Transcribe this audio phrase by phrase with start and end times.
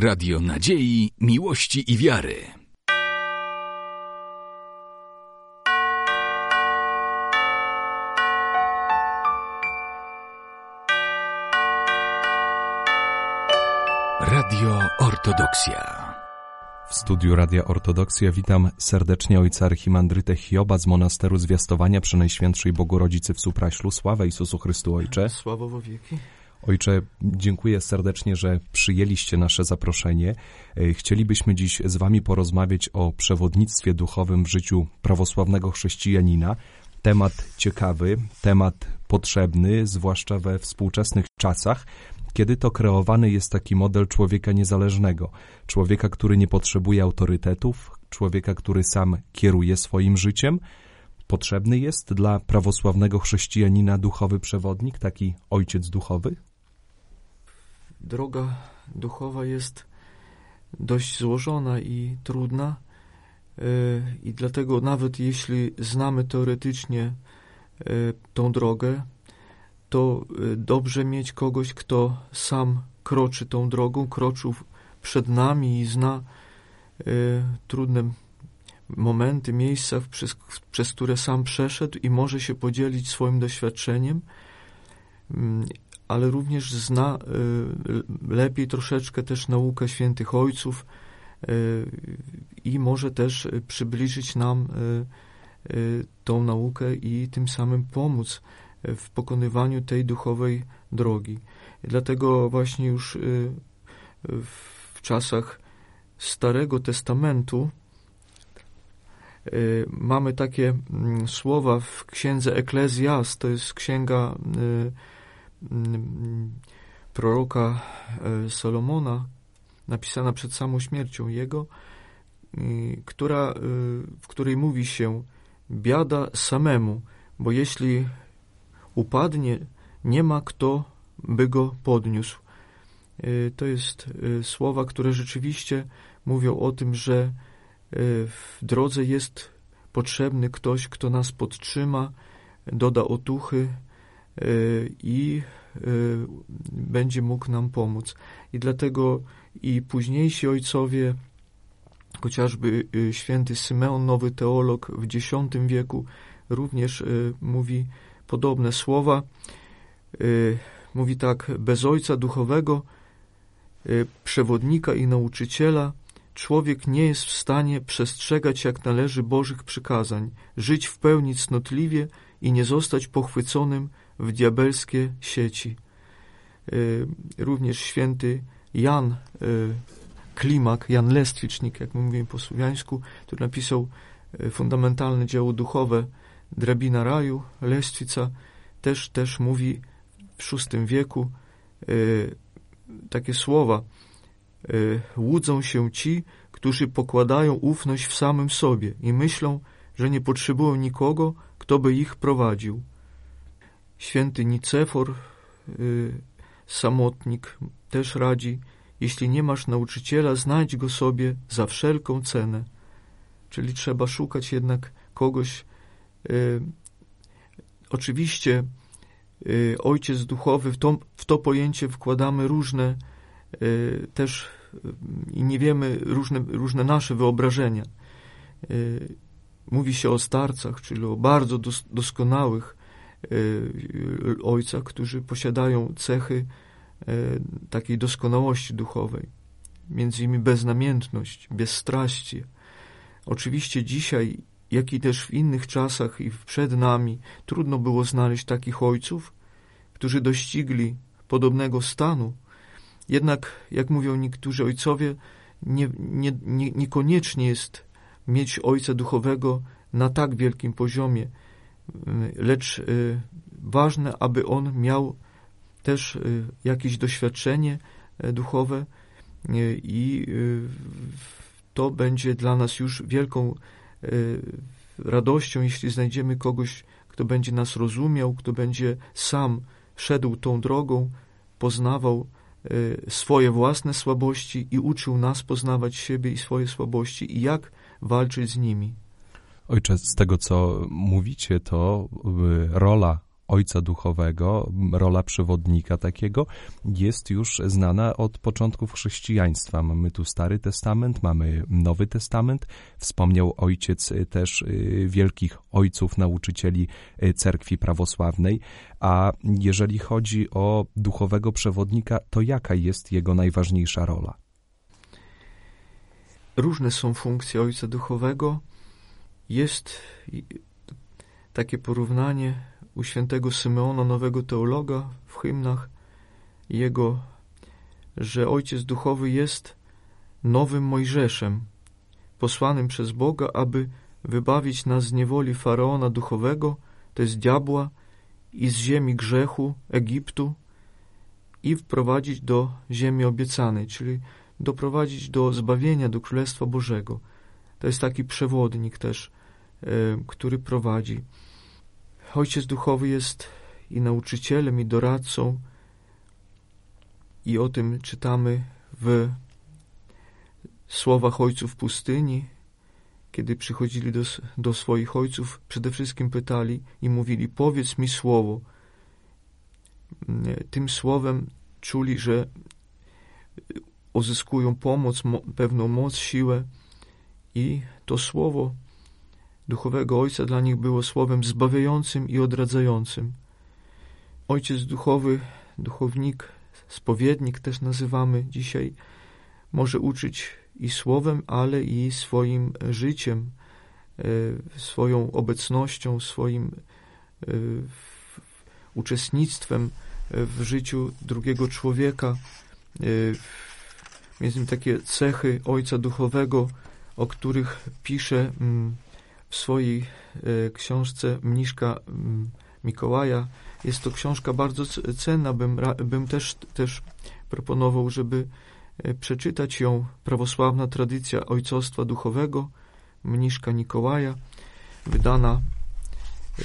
[0.00, 2.34] Radio Nadziei, Miłości i Wiary.
[14.20, 16.14] Radio Ortodoksja.
[16.88, 23.34] W studiu Radia Ortodoksja witam serdecznie ojca archimandrytę Hioba z monasteru Zwiastowania przy Najświętszej Bogorodzicy
[23.34, 23.90] w Supraślu.
[23.90, 25.28] Sława Jezusu Chrystu Ojcze.
[25.28, 26.18] Sława wo wieki.
[26.62, 30.34] Ojcze, dziękuję serdecznie, że przyjęliście nasze zaproszenie.
[30.76, 36.56] E, Chcielibyśmy dziś z Wami porozmawiać o przewodnictwie duchowym w życiu prawosławnego chrześcijanina.
[37.02, 41.86] Temat ciekawy, temat potrzebny, zwłaszcza we współczesnych czasach,
[42.32, 45.30] kiedy to kreowany jest taki model człowieka niezależnego,
[45.66, 50.60] człowieka, który nie potrzebuje autorytetów, człowieka, który sam kieruje swoim życiem.
[51.26, 56.36] Potrzebny jest dla prawosławnego chrześcijanina duchowy przewodnik, taki ojciec duchowy?
[58.00, 58.56] Droga
[58.94, 59.86] duchowa jest
[60.80, 62.76] dość złożona i trudna,
[63.58, 63.62] e,
[64.22, 67.14] i dlatego nawet jeśli znamy teoretycznie e,
[68.34, 69.02] tą drogę,
[69.88, 74.54] to e, dobrze mieć kogoś, kto sam kroczy tą drogą, kroczył
[75.02, 76.22] przed nami i zna
[77.68, 78.02] trudne
[78.88, 80.36] momenty, miejsca, przez,
[80.70, 84.20] przez które sam przeszedł i może się podzielić swoim doświadczeniem,
[85.30, 85.66] mm,
[86.08, 87.18] ale również zna
[88.28, 90.86] lepiej troszeczkę też naukę świętych ojców
[92.64, 94.68] i może też przybliżyć nam
[96.24, 98.42] tą naukę i tym samym pomóc
[98.84, 101.38] w pokonywaniu tej duchowej drogi.
[101.84, 103.18] Dlatego właśnie już
[104.92, 105.60] w czasach
[106.18, 107.70] Starego Testamentu
[109.90, 110.74] mamy takie
[111.26, 114.34] słowa w księdze Eklezjas, to jest księga
[117.12, 117.80] proroka
[118.48, 119.26] Salomona,
[119.88, 121.66] napisana przed samą śmiercią jego,
[123.04, 123.54] która,
[124.20, 125.22] w której mówi się
[125.70, 127.00] biada samemu,
[127.38, 128.08] bo jeśli
[128.94, 129.58] upadnie,
[130.04, 130.84] nie ma kto
[131.18, 132.38] by go podniósł.
[133.56, 134.10] To jest
[134.42, 135.86] słowa, które rzeczywiście
[136.26, 137.32] mówią o tym, że
[138.26, 139.50] w drodze jest
[139.92, 142.12] potrzebny ktoś, kto nas podtrzyma,
[142.66, 143.68] doda otuchy
[145.02, 145.42] i
[146.72, 148.14] będzie mógł nam pomóc.
[148.52, 149.22] I dlatego
[149.62, 151.14] i późniejsi ojcowie,
[152.20, 155.26] chociażby święty Symeon, nowy teolog w X
[155.66, 156.04] wieku,
[156.48, 157.04] również
[157.40, 157.86] mówi
[158.26, 159.22] podobne słowa.
[160.94, 162.82] Mówi tak, bez ojca duchowego,
[164.24, 165.92] przewodnika i nauczyciela,
[166.34, 172.08] człowiek nie jest w stanie przestrzegać jak należy Bożych przykazań, żyć w pełni cnotliwie
[172.42, 173.88] i nie zostać pochwyconym
[174.18, 175.76] w diabelskie sieci.
[177.38, 178.42] Również święty
[178.74, 179.16] Jan
[180.34, 183.88] Klimak, Jan Lestwicznik, jak my mówimy po słowiańsku, który napisał
[184.50, 186.06] fundamentalne dzieło duchowe
[186.52, 188.30] Drabina Raju, Lestwica,
[188.82, 189.80] też, też mówi
[190.38, 191.30] w VI wieku
[193.10, 193.82] takie słowa
[195.16, 199.60] łudzą się ci, którzy pokładają ufność w samym sobie i myślą,
[199.94, 202.82] że nie potrzebują nikogo, kto by ich prowadził.
[203.98, 205.14] Święty Nicefor,
[206.66, 207.58] samotnik,
[207.90, 208.60] też radzi,
[209.00, 212.64] jeśli nie masz nauczyciela, znajdź go sobie za wszelką cenę.
[213.50, 215.64] Czyli trzeba szukać jednak kogoś.
[217.90, 218.64] Oczywiście
[219.78, 222.96] ojciec duchowy, w to, w to pojęcie wkładamy różne
[224.14, 224.48] też
[225.30, 227.82] i nie wiemy różne, różne nasze wyobrażenia.
[229.70, 232.77] Mówi się o starcach, czyli o bardzo dos, doskonałych
[234.42, 236.46] ojcach, którzy posiadają cechy
[237.70, 239.28] takiej doskonałości duchowej,
[239.90, 242.44] między innymi beznamiętność, bezstraście.
[243.26, 244.38] Oczywiście dzisiaj,
[244.70, 249.32] jak i też w innych czasach i przed nami, trudno było znaleźć takich ojców,
[249.92, 250.96] którzy dościgli
[251.28, 252.32] podobnego stanu,
[253.08, 255.14] jednak, jak mówią niektórzy ojcowie,
[255.62, 257.84] nie, nie, nie, niekoniecznie jest
[258.28, 259.62] mieć ojca duchowego
[259.92, 261.28] na tak wielkim poziomie,
[262.36, 263.20] lecz y,
[263.62, 265.16] ważne, aby on miał
[265.82, 267.78] też y, jakieś doświadczenie
[268.24, 268.86] y, duchowe
[269.82, 270.26] i
[271.74, 273.54] to będzie dla nas już wielką
[274.98, 279.60] radością, jeśli znajdziemy kogoś, kto będzie nas rozumiał, kto będzie sam
[279.96, 281.10] szedł tą drogą,
[281.58, 282.26] poznawał
[283.08, 288.56] swoje własne słabości i uczył nas poznawać siebie i swoje słabości i jak walczyć z
[288.56, 288.94] nimi.
[289.68, 292.08] Ojcze, z tego co mówicie, to
[292.70, 296.46] rola ojca duchowego, rola przewodnika takiego,
[296.84, 299.82] jest już znana od początków chrześcijaństwa.
[299.82, 302.66] Mamy tu Stary Testament, mamy Nowy Testament.
[302.98, 304.64] Wspomniał ojciec też
[305.06, 306.88] wielkich ojców, nauczycieli
[307.34, 308.60] cerkwi prawosławnej.
[309.00, 314.34] A jeżeli chodzi o duchowego przewodnika, to jaka jest jego najważniejsza rola?
[316.56, 318.60] Różne są funkcje ojca duchowego.
[319.48, 320.02] Jest
[321.52, 322.54] takie porównanie
[322.94, 325.88] u świętego Symeona, nowego teologa w hymnach,
[326.68, 327.20] jego,
[328.16, 329.76] że ojciec duchowy jest
[330.44, 331.60] nowym Mojżeszem,
[332.38, 333.88] posłanym przez Boga, aby
[334.24, 336.76] wybawić nas z niewoli faraona duchowego,
[337.14, 337.90] to jest diabła,
[338.52, 340.54] i z ziemi grzechu Egiptu
[341.62, 344.20] i wprowadzić do ziemi obiecanej, czyli
[344.60, 347.20] doprowadzić do zbawienia, do Królestwa Bożego.
[347.78, 349.30] To jest taki przewodnik też,
[350.26, 351.20] który prowadzi.
[352.34, 353.48] Ojciec duchowy jest
[353.90, 355.58] i nauczycielem, i doradcą,
[357.46, 358.64] i o tym czytamy
[359.00, 359.28] w
[360.88, 362.44] słowach ojców pustyni,
[363.32, 364.20] kiedy przychodzili do,
[364.58, 368.60] do swoich ojców, przede wszystkim pytali i mówili: Powiedz mi słowo.
[370.70, 371.46] Tym słowem
[371.80, 372.46] czuli, że
[374.12, 375.22] uzyskują pomoc,
[375.56, 376.64] pewną moc, siłę,
[377.54, 378.74] i to słowo
[379.68, 383.32] duchowego ojca dla nich było słowem zbawiającym i odradzającym.
[384.48, 385.40] Ojciec duchowy,
[385.78, 386.48] duchownik,
[386.88, 388.92] spowiednik też nazywamy dzisiaj,
[389.72, 390.50] może uczyć
[390.80, 393.50] i słowem, ale i swoim życiem,
[394.18, 394.22] e,
[394.76, 396.70] swoją obecnością, swoim
[397.48, 397.52] e,
[398.94, 399.90] uczestnictwem
[400.30, 402.36] w życiu drugiego człowieka.
[403.00, 403.04] E,
[404.40, 406.68] między innymi takie cechy Ojca Duchowego,
[407.16, 408.96] o których pisze mm,
[409.48, 410.06] w swojej
[410.74, 412.50] książce Mniszka mm,
[412.84, 413.48] Mikołaja.
[413.84, 414.86] Jest to książka bardzo
[415.16, 417.02] cenna, bym, bym też, też
[417.48, 418.48] proponował, żeby
[419.04, 422.68] E, przeczytać ją prawosławna tradycja ojcostwa duchowego
[423.24, 424.34] mniszka Nikołaja,
[425.06, 425.60] wydana
[426.58, 426.62] e,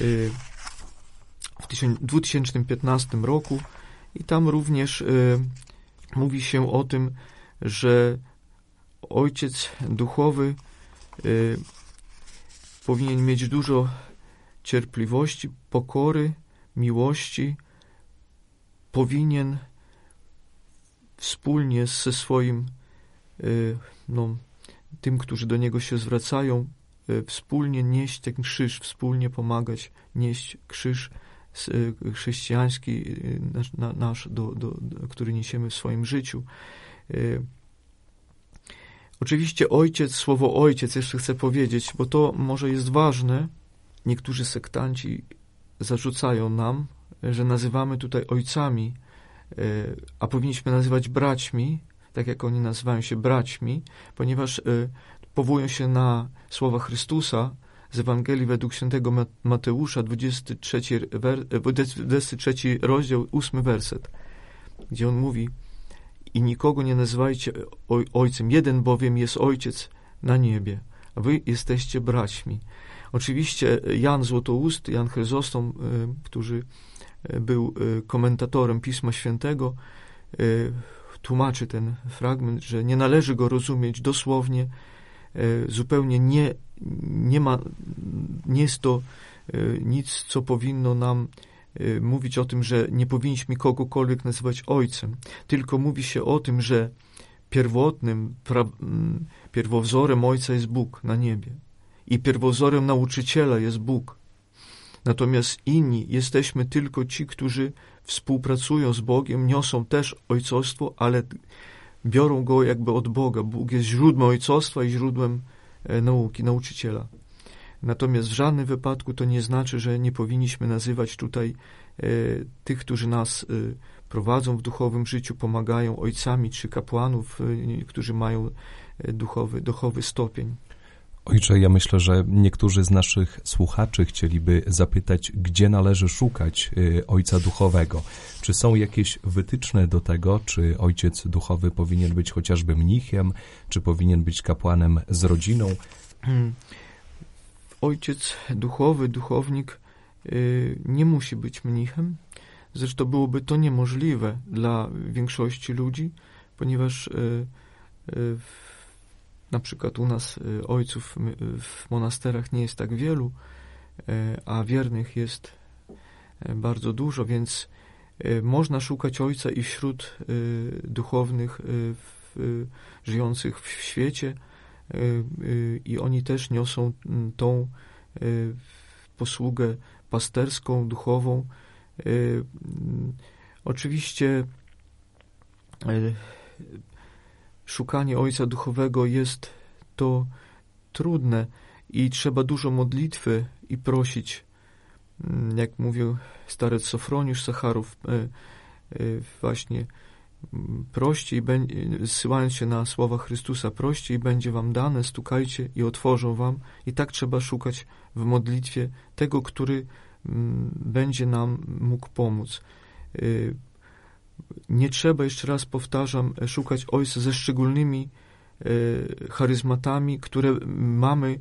[1.62, 1.66] w
[2.00, 3.60] 2015 roku
[4.14, 5.04] i tam również e,
[6.16, 7.10] mówi się o tym,
[7.62, 8.18] że
[9.10, 10.54] ojciec duchowy
[12.86, 13.88] powinien mieć dużo
[14.62, 16.32] cierpliwości, pokory,
[16.76, 17.56] miłości,
[18.92, 19.58] powinien
[21.16, 22.66] wspólnie ze swoim,
[23.44, 23.76] y,
[24.08, 24.36] no,
[25.00, 26.66] tym, którzy do niego się zwracają,
[27.10, 31.10] y, wspólnie nieść ten krzyż, wspólnie pomagać nieść krzyż
[31.68, 33.16] y, chrześcijański
[33.96, 36.42] nasz, do, do, do, który niesiemy w swoim życiu.
[39.20, 43.48] Oczywiście ojciec, słowo ojciec jeszcze chcę powiedzieć, bo to może jest ważne.
[44.06, 45.24] Niektórzy sektanci
[45.80, 46.86] zarzucają nam,
[47.22, 48.94] że nazywamy tutaj ojcami
[49.58, 49.62] E,
[50.20, 51.80] a powinniśmy nazywać braćmi,
[52.12, 53.82] tak jak oni nazywają się braćmi,
[54.14, 54.62] ponieważ e,
[55.34, 57.54] powołują się na słowa Chrystusa
[57.90, 60.80] z Ewangelii według świętego Mateusza, 23,
[61.96, 64.10] 23 rozdział, 8 werset,
[64.90, 65.48] gdzie on mówi
[66.34, 67.52] i nikogo nie nazywajcie
[68.12, 69.90] ojcem, jeden bowiem jest ojciec
[70.22, 70.80] na niebie,
[71.16, 72.60] wy jesteście braćmi.
[73.12, 76.62] Oczywiście Jan Złotoust, Jan Chryzostom, e, którzy
[77.40, 77.74] był
[78.06, 79.74] komentatorem Pisma Świętego,
[81.22, 84.66] tłumaczy ten fragment, że nie należy go rozumieć dosłownie,
[85.68, 86.54] zupełnie nie,
[87.02, 87.58] nie ma,
[88.46, 89.02] nie jest to
[89.80, 91.28] nic, co powinno nam
[92.00, 95.16] mówić o tym, że nie powinniśmy kogokolwiek nazywać ojcem,
[95.46, 96.90] tylko mówi się o tym, że
[97.50, 98.64] pierwotnym, pra,
[99.52, 101.52] pierwowzorem ojca jest Bóg na niebie
[102.06, 104.18] i pierwowzorem nauczyciela jest Bóg.
[105.04, 111.22] Natomiast inni jesteśmy tylko ci, którzy współpracują z Bogiem, niosą też ojcostwo, ale
[112.06, 113.42] biorą go jakby od Boga.
[113.42, 115.42] Bóg jest źródłem ojcostwa i źródłem
[115.84, 117.06] e, nauki, nauczyciela.
[117.84, 121.54] Natomiast w żadnym wypadku to nie znaczy, że nie powinniśmy nazywać tutaj
[121.98, 122.06] e,
[122.64, 123.54] tych, którzy nas e,
[124.08, 127.40] prowadzą w duchowym życiu, pomagają ojcami czy kapłanów,
[127.80, 128.50] e, którzy mają
[128.98, 130.56] e, duchowy, duchowy stopień.
[131.24, 137.40] Ojcze, ja myślę, że niektórzy z naszych słuchaczy chcieliby zapytać, gdzie należy szukać y, ojca
[137.40, 138.02] duchowego.
[138.40, 143.32] Czy są jakieś wytyczne do tego, czy ojciec duchowy powinien być chociażby mnichem,
[143.68, 145.68] czy powinien być kapłanem z rodziną?
[147.84, 149.80] Ojciec duchowy, duchownik
[150.26, 152.16] y, nie musi być mnichem.
[152.74, 156.10] Zresztą byłoby to niemożliwe dla większości ludzi,
[156.56, 157.46] ponieważ y,
[159.50, 161.16] na przykład u nas y, ojców
[161.60, 163.32] w monasterach nie jest tak wielu,
[164.08, 165.52] y, a wiernych jest
[166.54, 167.68] bardzo dużo, więc
[168.42, 170.16] można szukać Ojca i wśród
[170.84, 171.60] duchownych
[173.04, 174.34] żyjących w świecie
[175.84, 176.92] i oni też niosą
[177.36, 177.68] tą
[179.16, 179.76] posługę
[180.10, 181.46] pasterską, duchową.
[183.64, 184.46] Oczywiście
[187.64, 189.50] szukanie Ojca Duchowego jest
[189.96, 190.26] to
[190.92, 191.46] trudne
[191.90, 194.44] i trzeba dużo modlitwy i prosić,
[195.24, 197.96] mm, jak mówił starec Sofroniusz Sacharów,
[199.40, 199.86] właśnie
[200.52, 201.42] mm, proście i
[202.06, 206.58] zsyłając się na słowa Chrystusa, proście i będzie wam dane, stukajcie i otworzą wam.
[206.86, 207.86] I tak trzeba szukać
[208.16, 209.86] w modlitwie tego, który
[210.26, 212.60] mm, będzie nam mógł pomóc.
[213.14, 213.20] E,
[214.68, 218.08] nie trzeba, jeszcze raz powtarzam, szukać Ojca ze szczególnymi
[219.30, 221.40] charyzmatami, które mamy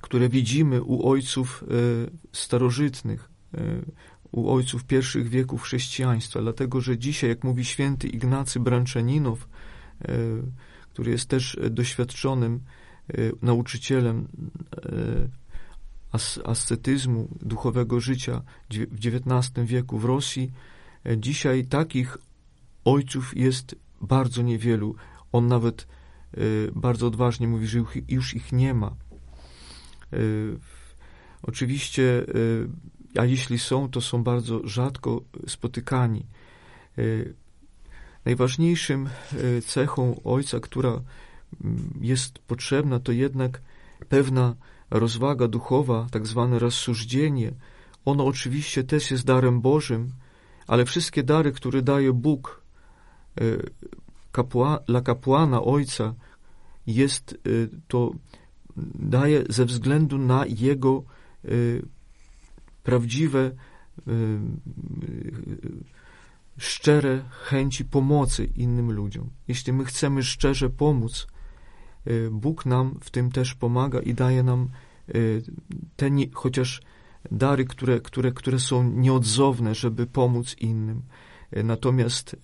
[0.00, 1.66] które widzimy u ojców e,
[2.32, 3.30] starożytnych,
[4.32, 9.48] u ojców pierwszych wieków chrześcijaństwa, dlatego że dzisiaj, jak mówi święty Ignacy Branczaninow,
[10.02, 10.14] e,
[10.92, 12.60] który jest też doświadczonym
[13.42, 14.28] nauczycielem
[16.44, 20.52] ascetyzmu, duchowego życia w XIX wieku w Rosji,
[21.16, 22.18] dzisiaj takich
[22.84, 24.94] ojców jest bardzo niewielu.
[25.32, 25.86] On nawet
[26.74, 28.96] bardzo odważnie mówi, że już ich nie ma.
[31.42, 32.26] Oczywiście,
[33.18, 36.26] a jeśli są, to są bardzo rzadko spotykani.
[36.98, 37.34] Y,
[38.24, 39.08] najważniejszym
[39.66, 41.00] cechą ojca, która
[42.00, 43.60] jest potrzebna, to jednak
[44.08, 44.54] pewna
[44.90, 47.52] rozwaga duchowa, tak zwane rozsądzenie.
[48.04, 50.12] Ono oczywiście też jest darem Bożym,
[50.66, 52.62] ale wszystkie dary, które daje Bóg
[54.32, 56.14] kapła, dla kapłana, ojca,
[56.86, 57.38] jest
[57.88, 58.12] to
[58.94, 61.02] daje ze względu na jego
[62.86, 63.50] prawdziwe,
[64.08, 64.38] y,
[66.58, 69.30] szczere chęci pomocy innym ludziom.
[69.48, 71.26] Jeśli my chcemy szczerze pomóc,
[72.06, 74.68] y, Bóg nam w tym też pomaga i daje nam
[75.96, 76.82] te chociaż
[77.30, 81.02] dary, które, które, które są nieodzowne, żeby pomóc innym.
[81.64, 82.36] Natomiast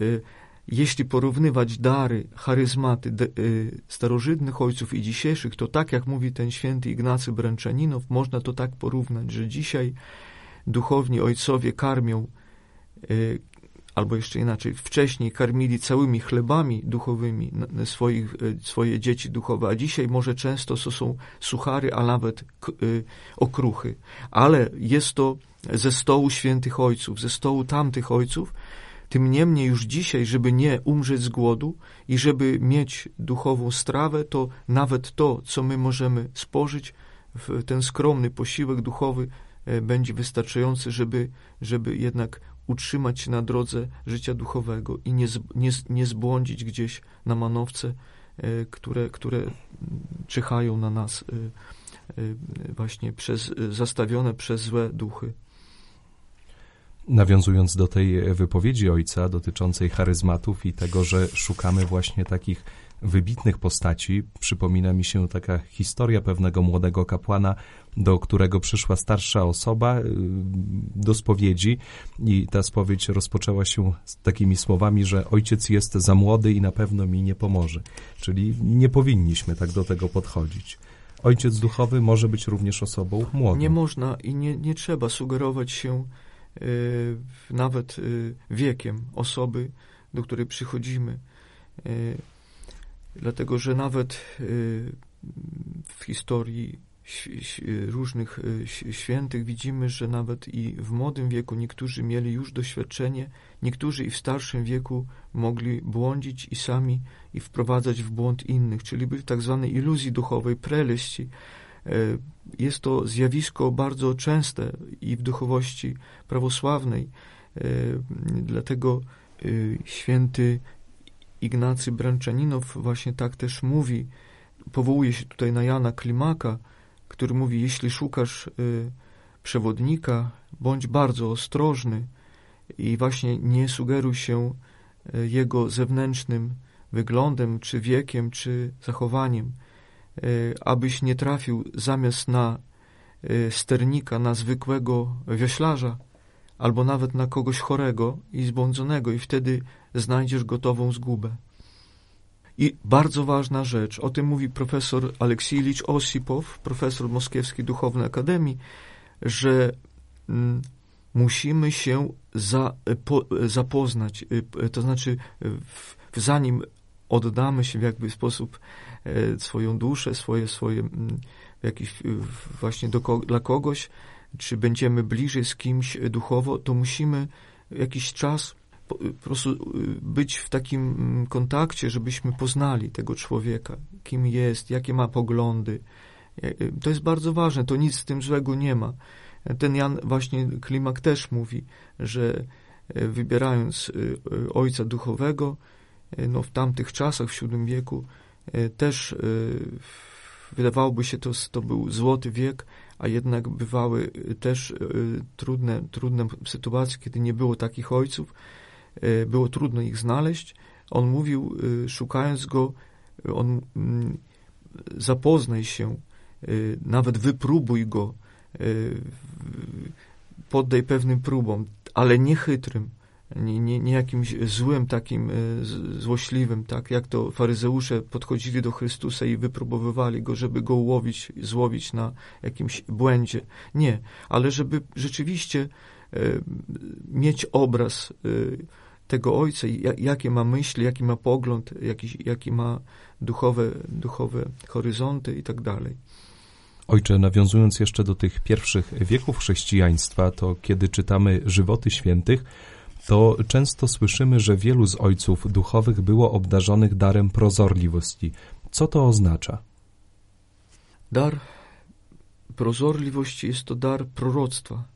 [0.69, 6.91] jeśli porównywać dary, charyzmaty y, starożytnych ojców i dzisiejszych, to tak jak mówi ten święty
[6.91, 9.95] Ignacy Bręczaninow, można to tak porównać, że dzisiaj
[10.67, 12.27] duchowni ojcowie karmią,
[13.11, 13.41] y,
[13.95, 17.53] albo jeszcze inaczej, wcześniej karmili całymi chlebami duchowymi
[17.85, 22.45] swoich, y, swoje dzieci duchowe, a dzisiaj może często to są suchary, a nawet
[23.37, 23.95] okruchy.
[24.31, 25.37] Ale jest to
[25.73, 28.55] ze stołu świętych ojców, ze stołu tamtych ojców,
[29.09, 31.77] tym niemniej już dzisiaj, żeby nie umrzeć z głodu
[32.09, 36.95] i żeby mieć duchową strawę, to nawet to, co my możemy spożyć,
[37.35, 39.29] w ten skromny posiłek duchowy
[39.83, 46.07] będzie wystarczający, żeby, żeby jednak utrzymać się na drodze życia duchowego i nie, nie, nie
[46.07, 47.95] zbłądzić gdzieś na manowce,
[48.37, 49.43] e, które, które
[50.27, 52.23] czyhają na nas e,
[52.77, 55.33] właśnie przez, zastawione przez złe duchy.
[57.09, 62.65] Nawiązując do tej wypowiedzi ojca dotyczącej charyzmatów i tego, że szukamy właśnie takich
[63.03, 67.55] wybitnych postaci, przypomina mi się taka historia pewnego młodego kapłana,
[67.97, 70.05] do którego przyszła starsza osoba y,
[70.97, 71.79] do spowiedzi
[72.19, 76.73] i ta spowiedź rozpoczęła się z takimi słowami, że ojciec jest za młody i na
[76.73, 77.83] pewno mi nie pomoże.
[78.21, 80.79] Czyli nie powinniśmy tak do tego podchodzić.
[81.23, 83.61] Ojciec duchowy może być również osobą młodą.
[83.61, 86.05] Nie można i nie, nie trzeba sugerować się
[86.61, 87.17] Y,
[87.51, 89.71] nawet y, wiekiem osoby,
[90.15, 91.19] do której przychodzimy.
[91.87, 92.19] Y,
[93.17, 94.21] dlatego, że nawet
[95.85, 96.79] w historii
[97.87, 98.41] różnych
[98.91, 103.31] świętych widzimy, że nawet i w młodym wieku niektórzy mieli już doświadczenie,
[103.63, 107.01] niektórzy i w starszym wieku mogli błądzić i sami
[107.35, 111.29] i wprowadzać w błąd innych, czyli byli w tak zwanej iluzji duchowej, preleści,
[111.87, 112.19] E,
[112.59, 115.95] jest to zjawisko bardzo częste i w duchowości
[116.29, 117.09] prawosławnej.
[117.57, 117.65] E,
[118.43, 119.49] dlatego e,
[119.85, 120.61] święty
[121.45, 124.07] Ignacy Branczaninow właśnie tak też mówi,
[124.73, 126.59] powołuje się tutaj na Jana Klimaka,
[127.09, 128.51] który mówi, jeśli szukasz
[129.43, 130.31] przewodnika,
[130.61, 132.07] bądź bardzo ostrożny
[132.79, 134.55] i właśnie nie sugeruj się
[135.29, 136.55] jego zewnętrznym
[136.93, 139.53] wyglądem, czy wiekiem, czy zachowaniem,
[140.17, 140.25] E,
[140.67, 142.59] abyś nie trafił zamiast na
[143.51, 145.97] sternika, na zwykłego wioślarza,
[146.59, 149.13] albo nawet na kogoś chorego i zbłądzonego.
[149.13, 149.63] I wtedy
[149.95, 151.37] znajdziesz gotową zgubę.
[152.59, 158.59] I bardzo ważna rzecz, o tym mówi profesor Aleksiejlicz Osipow, profesor Moskiewskiej Duchownej Akademii,
[159.23, 159.73] że
[160.29, 160.63] mm,
[161.15, 164.25] musimy się za, po, zapoznać,
[164.73, 166.63] to znaczy w, zanim
[167.09, 168.59] oddamy się w jakby sposób
[169.39, 170.89] swoją duszę, swoje, swoje
[171.63, 171.95] jakiś
[172.61, 173.91] właśnie do, dla kogoś,
[174.39, 177.29] czy będziemy bliżej z kimś duchowo, to musimy
[177.71, 178.55] jakiś czas
[178.95, 179.57] po, prostu y,
[180.03, 185.81] być w takim mm, kontakcie, żebyśmy poznali tego człowieka, kim jest, jakie ma poglądy.
[186.43, 188.93] E, e, to jest bardzo ważne, to nic z tym złego nie ma.
[189.59, 191.65] Ten Jan właśnie Klimak też mówi,
[191.99, 192.45] że
[192.89, 193.93] e, wybierając
[194.55, 195.57] ojca duchowego,
[196.29, 198.05] no w tamtych czasach, w VII wieku,
[198.77, 199.15] też
[200.53, 202.67] wydawałoby się to, to był złoty wiek,
[202.99, 204.75] a jednak bywały też
[205.37, 208.72] trudne, trudne sytuacje, kiedy nie było takich ojców, E,
[209.27, 210.55] było trudno ich znaleźć.
[210.93, 212.73] On mówił, e, szukając go,
[213.35, 214.19] on mm,
[214.97, 215.97] zapoznaj się,
[216.43, 216.47] e,
[216.87, 218.15] nawet wypróbuj go,
[220.51, 222.91] poddaj pewnym próbom, ale nie chytrym,
[223.37, 225.31] nie, nie, nie jakimś złym, takim
[225.99, 231.93] złośliwym, tak jak to faryzeusze podchodzili do Chrystusa i wypróbowywali go, żeby go ułowić, złowić
[231.93, 233.41] na jakimś błędzie.
[233.75, 235.69] Nie, ale żeby rzeczywiście
[237.09, 238.13] mieć obraz
[239.09, 239.67] tego ojca,
[239.99, 242.81] jakie ma myśli, jaki ma pogląd, jaki, jaki ma
[243.21, 245.97] duchowe, duchowe horyzonty i tak dalej.
[246.89, 252.45] Ojcze, nawiązując jeszcze do tych pierwszych wieków chrześcijaństwa, to kiedy czytamy żywoty świętych,
[253.07, 258.33] to często słyszymy, że wielu z ojców duchowych było obdarzonych darem prozorliwości.
[258.71, 259.59] Co to oznacza?
[261.13, 261.41] Dar
[262.57, 264.92] prozorliwości jest to dar proroctwa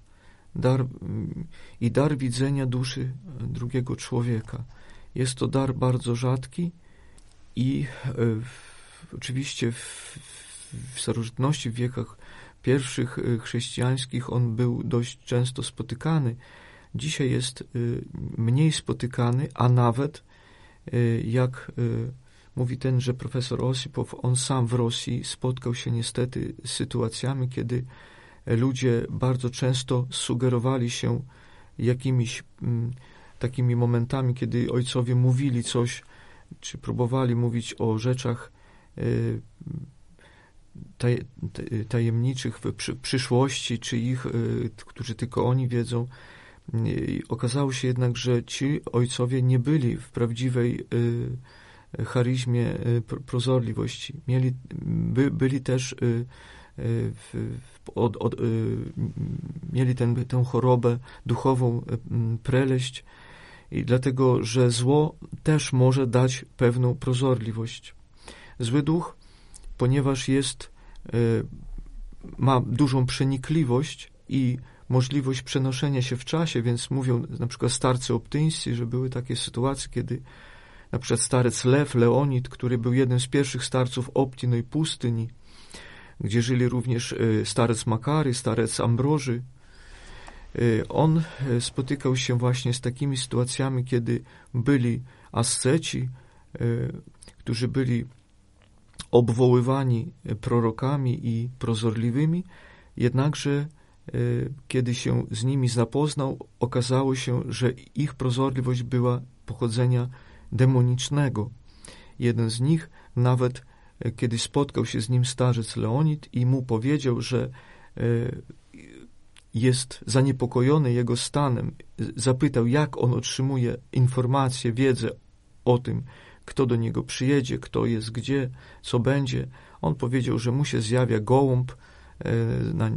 [0.57, 0.87] dar,
[1.81, 4.65] i dar widzenia duszy drugiego człowieka.
[5.15, 6.73] Jest to dar bardzo rzadki
[7.57, 8.13] i e,
[9.15, 10.19] oczywiście w,
[10.95, 12.19] w starożytności, w wiekach
[12.63, 16.37] pierwszych e, chrześcijańskich on był dość często spotykany.
[16.95, 17.65] Dzisiaj jest e,
[18.39, 20.23] mniej spotykany, a nawet
[21.25, 21.73] jak
[22.57, 27.85] mówi tenże profesor Osipow, on sam w Rosji spotkał się niestety z sytuacjami, kiedy
[28.47, 31.23] ludzie bardzo często sugerowali się
[31.79, 32.91] jakimiś mm,
[33.39, 36.03] takimi momentami, kiedy ojcowie mówili coś,
[36.61, 38.53] czy próbowali mówić o rzeczach
[38.99, 39.41] y,
[40.99, 41.19] taj,
[41.89, 46.07] tajemniczych w przyszłości, czy ich, y, którzy tylko oni wiedzą.
[46.75, 50.87] Y, okazało się jednak, że ci ojcowie nie byli w prawdziwej
[52.07, 52.79] charyzmie
[53.27, 54.21] prozorliwości.
[54.29, 54.53] Mieli,
[54.87, 55.95] by, byli też
[57.95, 58.77] od, od, y,
[59.73, 61.83] mieli ten, tę chorobę duchową,
[62.35, 63.05] y, preleść,
[63.71, 67.95] i dlatego, że zło też może dać pewną prozorliwość.
[68.59, 69.17] Zły duch,
[69.79, 70.71] ponieważ jest,
[71.15, 71.47] y,
[72.39, 74.59] ma dużą przenikliwość i
[74.89, 79.89] możliwość przenoszenia się w czasie, więc mówią na przykład starcy optyńscy, że były takie sytuacje,
[79.91, 80.23] kiedy
[80.93, 85.29] na przykład starec Lew, Leonid, który był jednym z pierwszych starców Optino i pustyni,
[86.21, 89.43] gdzie żyli również e, starec Makary, starec Ambroży.
[90.55, 94.23] E, on e, spotykał się właśnie z takimi sytuacjami, kiedy
[94.55, 95.03] byli
[95.33, 96.09] asceci,
[97.39, 98.05] którzy byli
[99.11, 102.45] obwoływani prorokami i prozorliwymi,
[102.97, 103.67] jednakże
[104.69, 110.09] kiedy się z nimi zapoznał, okazało się, że ich prozorliwość była pochodzenia
[110.53, 111.51] demonicznego.
[112.19, 113.63] Jeden z nich nawet
[114.17, 117.51] kiedy spotkał się z nim starzec Leonid i mu powiedział, że
[117.97, 118.01] e,
[119.55, 121.75] jest zaniepokojony jego stanem,
[122.17, 125.11] zapytał, jak on otrzymuje informacje, wiedzę
[125.65, 126.03] o tym,
[126.45, 128.51] kto do niego przyjedzie, kto jest gdzie,
[128.83, 129.47] co będzie.
[129.83, 132.33] On powiedział, że mu się zjawia gołąb e,
[132.75, 132.91] na,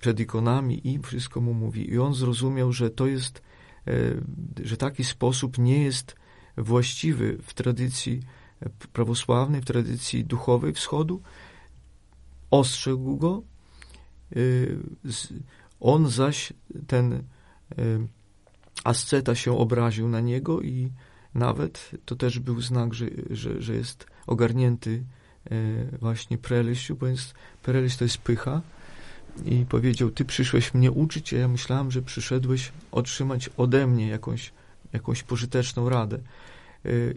[0.00, 1.90] przed ikonami i wszystko mu mówi.
[1.90, 3.42] I on zrozumiał, że to jest,
[3.86, 3.92] e,
[4.62, 6.16] że taki sposób nie jest
[6.56, 8.20] właściwy w tradycji
[8.92, 11.22] prawosławnej, w tradycji duchowej wschodu,
[12.50, 13.42] ostrzegł go.
[14.36, 14.78] Y,
[15.80, 16.52] on zaś,
[16.86, 17.22] ten y,
[18.84, 20.90] asceta się obraził na niego i
[21.34, 25.04] nawet to też był znak, że, że, że jest ogarnięty
[25.52, 28.62] y, właśnie preleściu, bo jest, preleść to jest pycha.
[29.44, 34.52] I powiedział, ty przyszłeś mnie uczyć, a ja myślałem, że przyszedłeś otrzymać ode mnie jakąś,
[34.92, 36.18] jakąś pożyteczną radę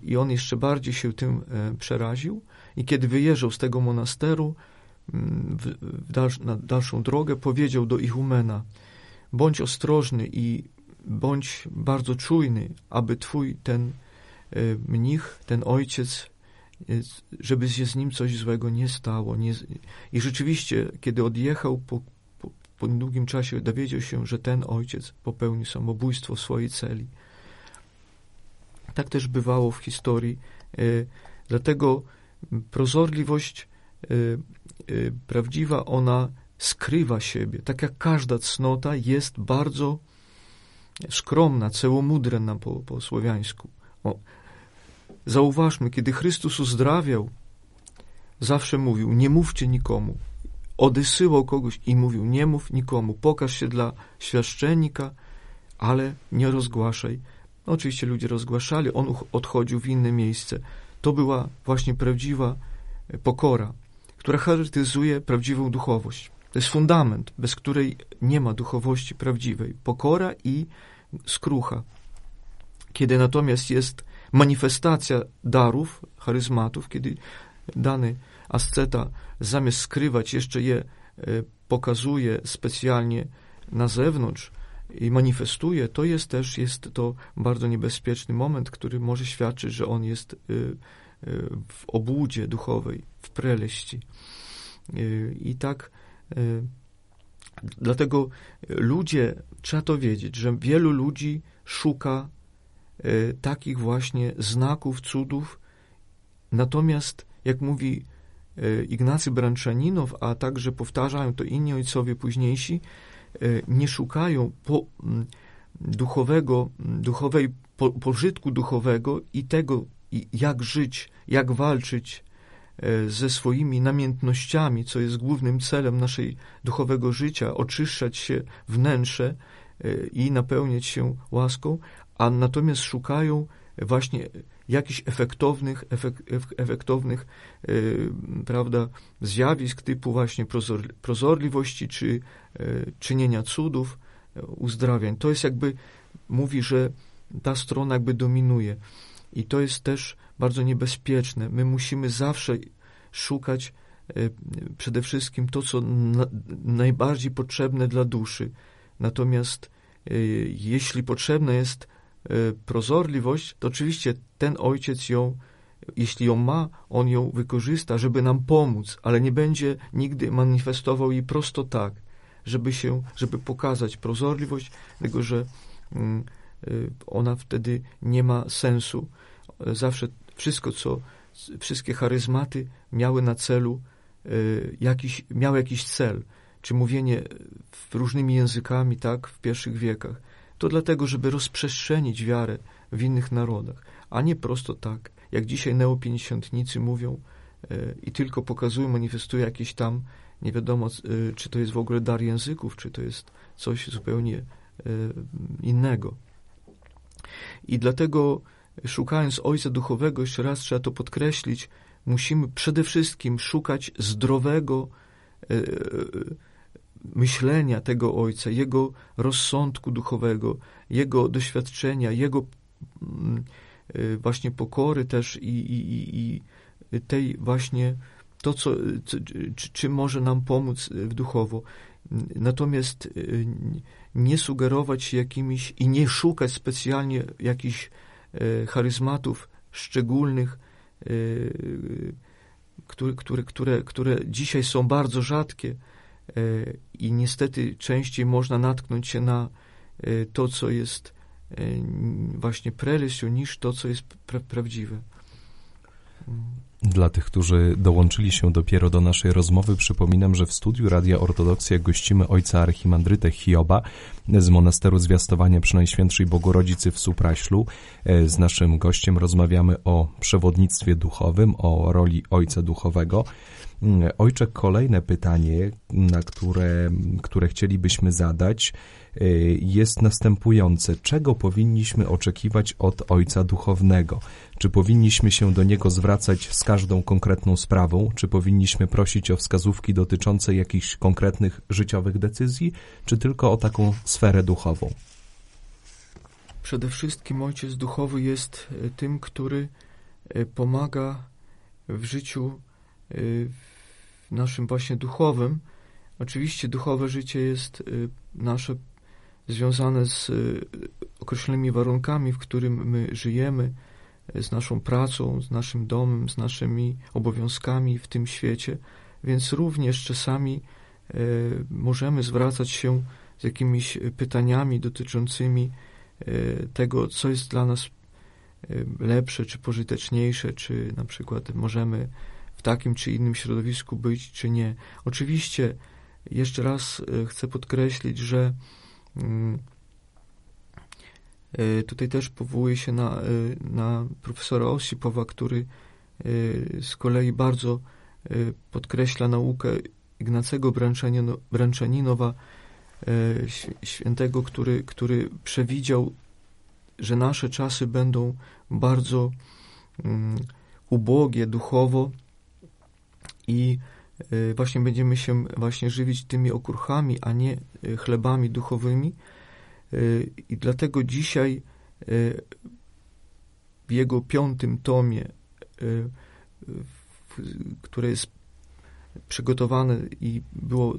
[0.04, 2.42] i on jeszcze bardziej się tym e, przeraził
[2.76, 4.56] i kiedy wyjeżdżał z tego monasteru
[5.14, 5.66] mm, w,
[6.14, 8.64] w na dalszą drogę, powiedział do Ichumena
[9.34, 10.64] bądź ostrożny i
[11.06, 13.92] bądź bardzo czujny, aby twój ten
[14.52, 16.30] e, mnich, ten ojciec,
[16.90, 16.94] e,
[17.40, 19.36] żeby się z nim coś złego nie stało.
[19.36, 19.54] Nie,
[20.14, 22.02] I rzeczywiście, kiedy odjechał, po,
[22.40, 22.50] po,
[22.80, 27.08] po niedługim czasie dowiedział się, że ten ojciec popełnił samobójstwo w swojej celi.
[28.98, 30.40] Tak też bywało w historii.
[30.78, 30.82] E,
[31.48, 32.04] dlatego
[32.72, 33.68] prozorliwość
[34.04, 34.08] e,
[35.28, 37.60] prawdziwa, ona skrywa siebie.
[37.60, 40.00] Tak jak każda cnota jest bardzo
[41.10, 43.70] skromna, cełomudrena po, po słowiańsku.
[44.04, 44.20] O,
[45.26, 47.30] zauważmy, kiedy Chrystus uzdrawiał,
[48.40, 50.18] zawsze mówił, nie mówcie nikomu.
[50.78, 55.12] Odesyłał kogoś i mówił, nie mów nikomu, pokaż się dla świaszczennika,
[55.78, 57.20] ale nie rozgłaszaj.
[57.68, 60.60] No, oczywiście ludzie rozgłaszali, on odchodził w inne miejsce.
[61.02, 62.56] To była właśnie prawdziwa
[63.10, 63.74] e, pokora,
[64.18, 66.32] która charakteryzuje prawdziwą duchowość.
[66.52, 69.74] To jest fundament, bez której nie ma duchowości prawdziwej.
[69.84, 70.66] Pokora i
[71.26, 71.84] skrucha.
[72.94, 77.16] Kiedy natomiast jest manifestacja darów, charyzmatów, kiedy
[77.76, 78.16] dany
[78.50, 80.84] asceta zamiast skrywać jeszcze je e,
[81.68, 83.28] pokazuje specjalnie
[83.72, 84.52] na zewnątrz
[84.96, 90.04] i manifestuje, to jest też jest to bardzo niebezpieczny moment, który może świadczyć, że on
[90.04, 90.76] jest e, e,
[91.68, 94.00] w obłudzie duchowej, w preleści.
[95.40, 95.92] I tak
[97.78, 98.30] dlatego
[98.70, 102.30] ludzie, trzeba to wiedzieć, że wielu ludzi szuka
[103.42, 105.60] takich właśnie znaków, cudów,
[106.52, 108.06] natomiast, jak mówi
[108.90, 112.82] Ignacy Branczaninow, a także powtarzają to inni ojcowie późniejsi,
[113.68, 114.86] nie szukają po,
[115.82, 119.86] duchowego, duchowej po, pożytku duchowego i tego,
[120.34, 122.24] jak żyć, jak walczyć
[122.78, 129.36] E, ze swoimi namiętnościami, co jest głównym celem naszej duchowego życia, oczyszczać się wnętrze
[129.84, 131.78] e, i napełniać się łaską,
[132.18, 134.30] a natomiast szukają właśnie
[134.70, 136.24] jakichś efektownych, efek,
[136.58, 137.26] efektownych
[137.68, 137.74] e,
[138.46, 138.90] prawda,
[139.22, 142.20] zjawisk typu właśnie prozor, prozorliwości czy
[143.00, 143.98] czynienia cudów,
[144.58, 145.18] uzdrawiań.
[145.18, 145.74] To jest jakby,
[146.30, 146.90] mówi, że
[147.44, 148.76] ta strona jakby dominuje.
[149.34, 151.50] I to jest też bardzo niebezpieczne.
[151.50, 152.58] My musimy zawsze
[153.12, 153.74] szukać
[154.78, 156.26] przede wszystkim to, co na,
[156.64, 158.52] najbardziej potrzebne dla duszy.
[159.00, 159.72] Natomiast
[160.48, 161.88] jeśli potrzebna jest
[162.66, 165.38] prozorliwość, to oczywiście ten ojciec ją,
[165.96, 171.24] jeśli ją ma, on ją wykorzysta, żeby nam pomóc, ale nie będzie nigdy manifestował jej
[171.24, 171.94] prosto tak,
[172.46, 175.46] żeby się, żeby pokazać prozorliwość, tego, że
[175.92, 176.24] mm,
[177.08, 179.08] ona wtedy nie ma sensu.
[179.60, 181.02] Zawsze wszystko, co,
[181.60, 183.82] wszystkie charyzmaty miały na celu
[184.26, 186.24] y, jakiś, miały jakiś cel,
[186.62, 187.24] czy mówienie
[187.94, 190.22] różnymi językami, tak, w pierwszych wiekach.
[190.58, 192.58] To dlatego, żeby rozprzestrzenić wiarę
[192.92, 197.20] w innych narodach, a nie prosto tak, jak dzisiaj neopinięćnicy mówią
[197.72, 200.02] y, i tylko pokazują, manifestują jakieś tam,
[200.42, 204.44] nie wiadomo, y, czy to jest w ogóle dar języków, czy to jest coś zupełnie
[205.64, 206.16] innego.
[207.68, 208.42] I dlatego
[208.86, 211.70] szukając Ojca Duchowego, jeszcze raz trzeba to podkreślić,
[212.06, 214.88] musimy przede wszystkim szukać zdrowego
[215.42, 215.62] e, e,
[217.16, 220.58] myślenia tego Ojca, Jego rozsądku duchowego,
[220.90, 222.46] Jego doświadczenia, Jego
[223.02, 223.44] mm,
[223.94, 226.42] e, właśnie pokory też i, i, i
[227.08, 227.96] tej właśnie
[228.42, 228.72] to, co,
[229.56, 231.62] czy, czy może nam pomóc w duchowo.
[232.36, 233.10] Natomiast
[234.16, 237.90] nie sugerować się jakimiś i nie szukać specjalnie jakichś
[238.68, 240.60] charyzmatów szczególnych,
[242.88, 245.76] które, które, które, które dzisiaj są bardzo rzadkie
[246.94, 249.50] i niestety częściej można natknąć się na
[250.34, 251.14] to, co jest
[252.34, 255.02] właśnie prelesją, niż to, co jest pra prawdziwe.
[256.28, 256.68] Mm.
[256.82, 261.80] Dla tych, którzy dołączyli się dopiero do naszej rozmowy, przypominam, że w studiu Radia Ortodoksja
[261.80, 263.82] gościmy ojca archimandrytę Hioba
[264.38, 267.66] z monasteru Zwiastowania Przynajświętszej Bogorodzicy w Supraślu.
[268.06, 273.26] E, z naszym gościem rozmawiamy o przewodnictwie duchowym, o roli ojca duchowego.
[273.82, 276.90] Mm, ojcze, kolejne pytanie, na które,
[277.22, 278.74] które chcielibyśmy zadać,
[279.22, 280.96] y, jest następujące.
[280.96, 284.20] Czego powinniśmy oczekiwać od Ojca Duchownego?
[284.58, 288.10] Czy powinniśmy się do Niego zwracać z każdą konkretną sprawą?
[288.16, 292.74] Czy powinniśmy prosić o wskazówki dotyczące jakichś konkretnych życiowych decyzji?
[293.06, 294.90] Czy tylko o taką sferę duchową?
[296.64, 299.68] Przede wszystkim Ojciec Duchowy jest y, tym, który
[300.36, 301.24] y, pomaga
[301.90, 302.60] w życiu
[304.32, 305.60] naszym właśnie duchowym.
[306.20, 308.76] Oczywiście duchowe życie jest y, nasze
[309.48, 310.66] związane z y,
[311.20, 313.74] określonymi warunkami, w którym my żyjemy,
[314.36, 318.78] y, z naszą pracą, z naszym domem, z naszymi obowiązkami w tym świecie,
[319.24, 320.62] więc również czasami
[321.70, 323.04] możemy zwracać się
[323.38, 325.72] z jakimiś pytaniami dotyczącymi
[326.74, 327.90] tego, co jest dla nas
[329.00, 332.08] lepsze, czy pożyteczniejsze, czy na przykład możemy
[332.58, 334.76] w takim czy innym środowisku być, czy nie.
[335.06, 335.76] Oczywiście,
[336.32, 338.54] jeszcze raz chcę podkreślić, że
[339.16, 339.60] mm,
[341.88, 343.22] tutaj też powołuję się na,
[343.62, 345.66] na profesora Osipowa, który
[346.82, 347.80] z kolei bardzo
[348.72, 349.70] podkreśla naukę
[350.20, 350.72] Ignacego
[351.52, 352.34] Branczaninowa,
[353.84, 356.14] świętego, który, który przewidział,
[357.00, 358.34] że nasze czasy będą
[358.72, 359.32] bardzo
[360.04, 360.36] um,
[360.90, 362.12] ubogie duchowo
[363.48, 363.78] i
[364.34, 369.14] y, właśnie będziemy się właśnie żywić tymi okruchami, a nie y, chlebami duchowymi.
[369.94, 371.62] Y, I dlatego dzisiaj
[373.88, 375.28] w jego piątym tomie,
[377.82, 378.28] które jest
[379.30, 380.98] przygotowane i było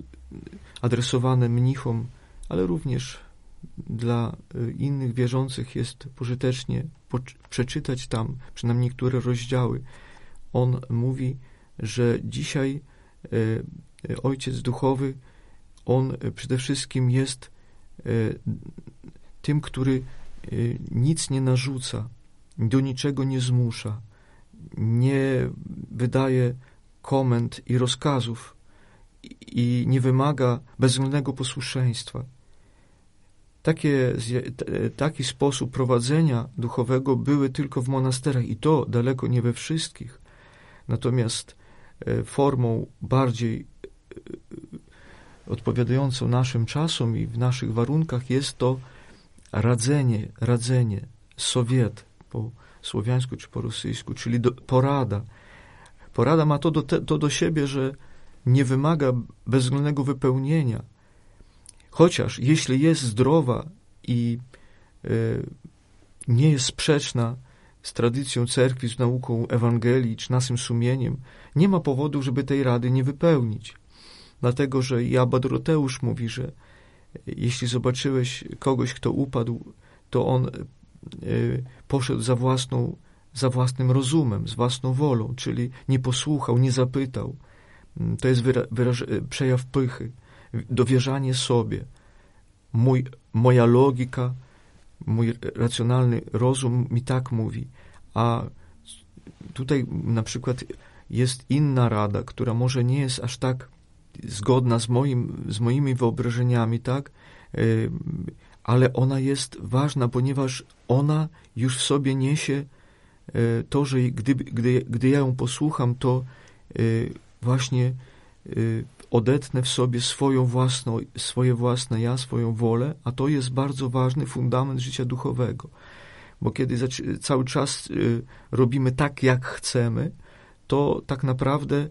[0.81, 2.07] adresowane mnichom,
[2.49, 3.19] ale również
[3.87, 4.37] dla
[4.79, 6.85] innych wierzących jest pożytecznie
[7.51, 9.83] przeczytać tam przynajmniej niektóre rozdziały.
[10.53, 11.37] On mówi,
[11.79, 12.81] że dzisiaj
[13.25, 15.15] e, Ojciec Duchowy,
[15.85, 17.51] on przede wszystkim jest
[17.99, 18.03] e,
[19.43, 20.03] tym, który
[20.45, 20.49] e,
[20.91, 22.09] nic nie narzuca,
[22.59, 24.01] do niczego nie zmusza,
[24.77, 25.51] nie
[25.91, 26.55] wydaje
[27.03, 28.57] komend i rozkazów
[29.47, 32.25] i nie wymaga bezwzględnego posłuszeństwa.
[33.63, 34.15] Takie,
[34.97, 40.21] taki sposób prowadzenia duchowego były tylko w monasterach i to daleko nie we wszystkich.
[40.89, 41.68] Natomiast e,
[42.25, 43.67] formą bardziej
[45.47, 48.81] e, odpowiadającą naszym czasom i w naszych warunkach jest to
[49.53, 51.07] radzenie, radzenie,
[51.37, 52.51] sowiet po
[52.83, 55.23] słowiańsku czy po rosyjsku, czyli do, porada.
[56.13, 57.93] Porada ma to do, te, to do siebie, że
[58.47, 59.13] nie wymaga
[59.47, 60.83] bezwzględnego wypełnienia.
[61.91, 63.69] Chociaż jeśli jest zdrowa
[64.09, 64.39] i
[65.05, 65.47] y,
[66.29, 67.37] nie jest sprzeczna
[67.83, 71.17] z tradycją cerkwi, z nauką Ewangelii czy naszym sumieniem,
[71.57, 73.75] nie ma powodu, żeby tej rady nie wypełnić.
[74.41, 76.53] Dlatego, że i Abba Doroteusz mówi, że
[77.27, 79.73] jeśli zobaczyłeś kogoś, kto upadł,
[80.11, 80.51] to on
[81.23, 82.97] y, poszedł za własną,
[83.35, 87.37] za własnym rozumem, z własną wolą, czyli nie posłuchał, nie zapytał.
[88.01, 90.13] Mm, to jest wyraż, przejaw pychy,
[90.71, 91.85] dowierzanie sobie.
[92.73, 94.35] Mój, moja logika,
[95.07, 97.69] mój racjonalny rozum mi tak mówi,
[98.15, 98.45] a
[99.55, 100.65] tutaj na przykład
[101.11, 103.69] jest inna rada, która może nie jest aż tak
[104.25, 107.11] zgodna z, moim, z moimi wyobrażeniami, tak?
[107.59, 107.91] Y,
[108.65, 112.65] ale ona jest ważna, ponieważ ona już w sobie niesie
[113.35, 116.25] y, to, że gdy, gdy, gdy ja ją posłucham, to
[116.79, 117.93] y, właśnie
[119.11, 124.27] odetnę w sobie swoją własną, swoje własne ja, swoją wolę, a to jest bardzo ważny
[124.27, 125.69] fundament życia duchowego.
[126.41, 126.89] Bo kiedy
[127.21, 127.89] cały czas
[128.51, 130.11] robimy tak, jak chcemy,
[130.67, 131.89] to tak naprawdę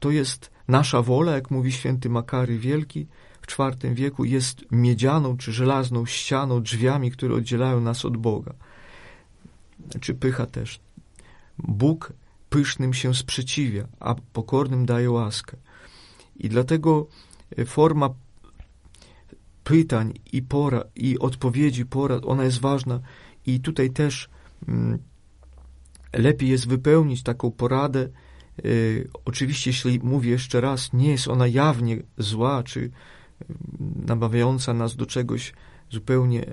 [0.00, 3.06] to jest nasza wola, jak mówi święty Makary Wielki,
[3.40, 8.54] w IV wieku jest miedzianą czy żelazną ścianą, drzwiami, które oddzielają nas od Boga.
[10.00, 10.80] Czy pycha też.
[11.58, 12.12] Bóg
[12.50, 15.56] pysznym się sprzeciwia, a pokornym daje łaskę.
[16.40, 17.06] I dlatego
[17.56, 18.10] e, forma
[19.64, 23.00] pytań i, pora, i odpowiedzi, porad, ona jest ważna
[23.46, 24.28] i tutaj też
[24.68, 24.98] mm,
[26.12, 28.00] lepiej jest wypełnić taką poradę.
[28.00, 28.62] E,
[29.24, 32.90] oczywiście, jeśli mówię jeszcze raz, nie jest ona jawnie zła, czy
[34.06, 35.52] namawiająca nas do czegoś
[35.90, 36.44] zupełnie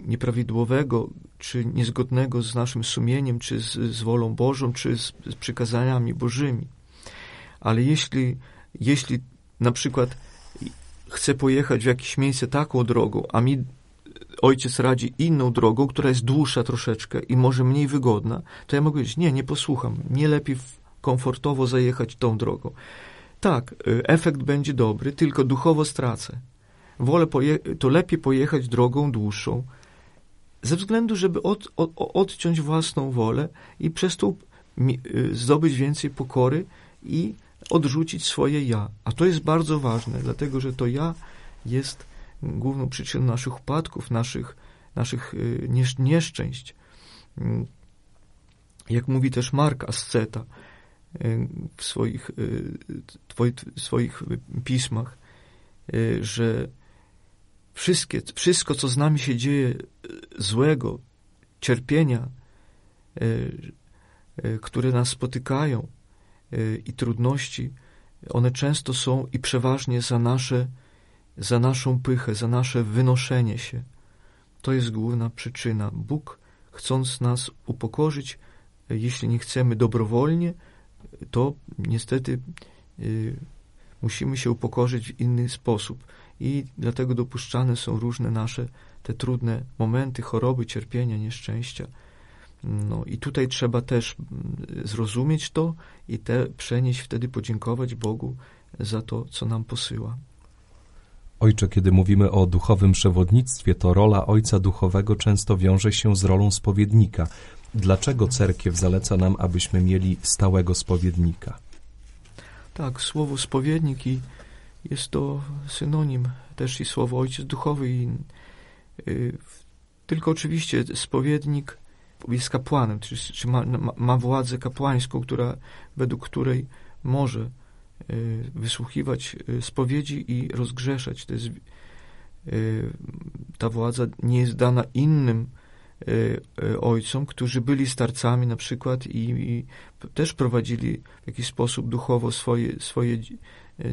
[0.00, 6.14] nieprawidłowego, czy niezgodnego z naszym sumieniem, czy z, z wolą Bożą, czy z, z przykazaniami
[6.14, 6.66] Bożymi.
[7.60, 8.36] Ale jeśli,
[8.80, 9.18] jeśli
[9.60, 10.16] na przykład
[11.10, 13.64] chcę pojechać w jakieś miejsce taką drogą, a mi
[14.42, 18.94] ojciec radzi inną drogą, która jest dłuższa troszeczkę i może mniej wygodna, to ja mogę
[18.94, 20.56] powiedzieć, nie, nie posłucham, nie lepiej
[21.00, 22.70] komfortowo zajechać tą drogą.
[23.40, 26.38] Tak, y, efekt będzie dobry, tylko duchowo stracę.
[26.98, 27.26] Wolę
[27.78, 29.62] to lepiej pojechać drogą dłuższą,
[30.62, 33.48] ze względu, żeby od, od, odciąć własną wolę
[33.80, 34.34] i przez to
[34.78, 36.66] y, zdobyć więcej pokory
[37.02, 37.34] i
[37.70, 38.88] odrzucić swoje ja.
[39.04, 41.14] A to jest bardzo ważne, dlatego że to ja
[41.66, 42.06] jest
[42.42, 44.56] główną przyczyną naszych upadków, naszych,
[44.96, 46.74] naszych y, nieszczęść.
[47.38, 47.66] Mm.
[48.90, 50.44] Jak mówi też Mark Asceta,
[51.76, 52.30] w swoich,
[53.28, 54.22] twoich, swoich
[54.64, 55.18] pismach,
[56.20, 56.68] że
[57.74, 59.74] wszystkie, wszystko, co z nami się dzieje
[60.38, 60.98] złego,
[61.60, 62.28] cierpienia,
[64.60, 65.88] które nas spotykają
[66.86, 67.70] i trudności,
[68.30, 70.66] one często są i przeważnie za nasze,
[71.36, 73.82] za naszą pychę, za nasze wynoszenie się.
[74.62, 75.90] To jest główna przyczyna.
[75.92, 76.38] Bóg,
[76.70, 78.38] chcąc nas upokorzyć,
[78.90, 80.54] jeśli nie chcemy dobrowolnie,
[81.30, 82.40] to niestety
[83.00, 83.36] y,
[84.02, 86.04] musimy się upokorzyć w inny sposób.
[86.40, 88.68] I dlatego dopuszczane są różne nasze
[89.02, 91.86] te trudne momenty, choroby, cierpienia, nieszczęścia.
[92.64, 95.74] No i tutaj trzeba też mm, zrozumieć to
[96.08, 98.36] i te przenieść, wtedy podziękować Bogu
[98.80, 100.16] za to, co nam posyła.
[101.40, 106.50] Ojcze, kiedy mówimy o duchowym przewodnictwie, to rola ojca duchowego często wiąże się z rolą
[106.50, 107.26] spowiednika.
[107.74, 111.58] Dlaczego cerkiew zaleca nam, abyśmy mieli stałego spowiednika?
[112.74, 114.20] Tak, słowo spowiednik i
[114.90, 117.90] jest to synonim też i słowo ojciec duchowy.
[117.90, 118.08] I,
[119.08, 119.38] y,
[120.06, 121.78] tylko oczywiście spowiednik
[122.28, 125.56] jest kapłanem, czy, czy ma, ma, ma władzę kapłańską, która,
[125.96, 126.66] według której
[127.04, 127.50] może
[128.10, 131.26] y, wysłuchiwać y, spowiedzi i rozgrzeszać.
[131.26, 131.46] To jest,
[132.46, 132.92] y,
[133.58, 135.46] ta władza nie jest dana innym
[136.80, 139.66] ojcom, którzy byli starcami na przykład i, i
[140.14, 143.18] też prowadzili w jakiś sposób duchowo swoje, swoje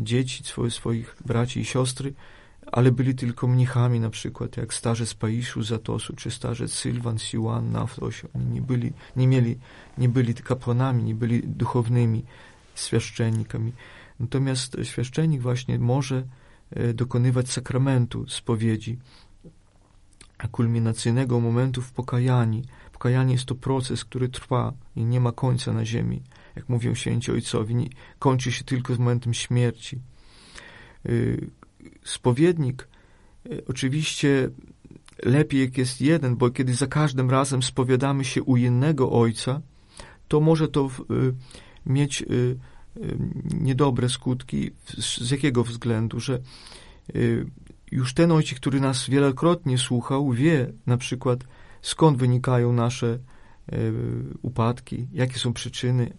[0.01, 2.13] dzieci, swoje, swoich braci i siostry,
[2.71, 8.25] ale byli tylko mnichami na przykład, jak starzec Paiszu Zatosu, czy starzec Sylwan Siwan Naftoś.
[8.35, 9.59] Oni nie byli, nie mieli,
[9.97, 12.25] nie byli kapłanami, nie byli duchownymi
[12.75, 13.71] świaszczennikami.
[14.19, 16.23] Natomiast świaszczennik właśnie może
[16.71, 18.99] e, dokonywać sakramentu spowiedzi,
[20.51, 22.63] kulminacyjnego momentu w pokajani.
[22.91, 26.21] Pokajanie jest to proces, który trwa i nie ma końca na ziemi.
[26.55, 27.75] Jak mówią święci ojcowie,
[28.19, 29.99] kończy się tylko z momentem śmierci.
[32.03, 32.87] Spowiednik
[33.45, 34.49] y, oczywiście
[35.23, 39.61] lepiej jak jest jeden, bo kiedy za każdym razem spowiadamy się u innego ojca,
[40.27, 41.33] to może to y,
[41.85, 42.23] mieć
[43.61, 44.71] niedobre skutki.
[44.97, 46.19] Z jakiego względu?
[46.19, 46.39] Że
[47.91, 51.39] już ten ojciec, który nas wielokrotnie słuchał, wie na przykład
[51.81, 53.19] skąd wynikają nasze
[54.41, 56.13] upadki, jakie są przyczyny,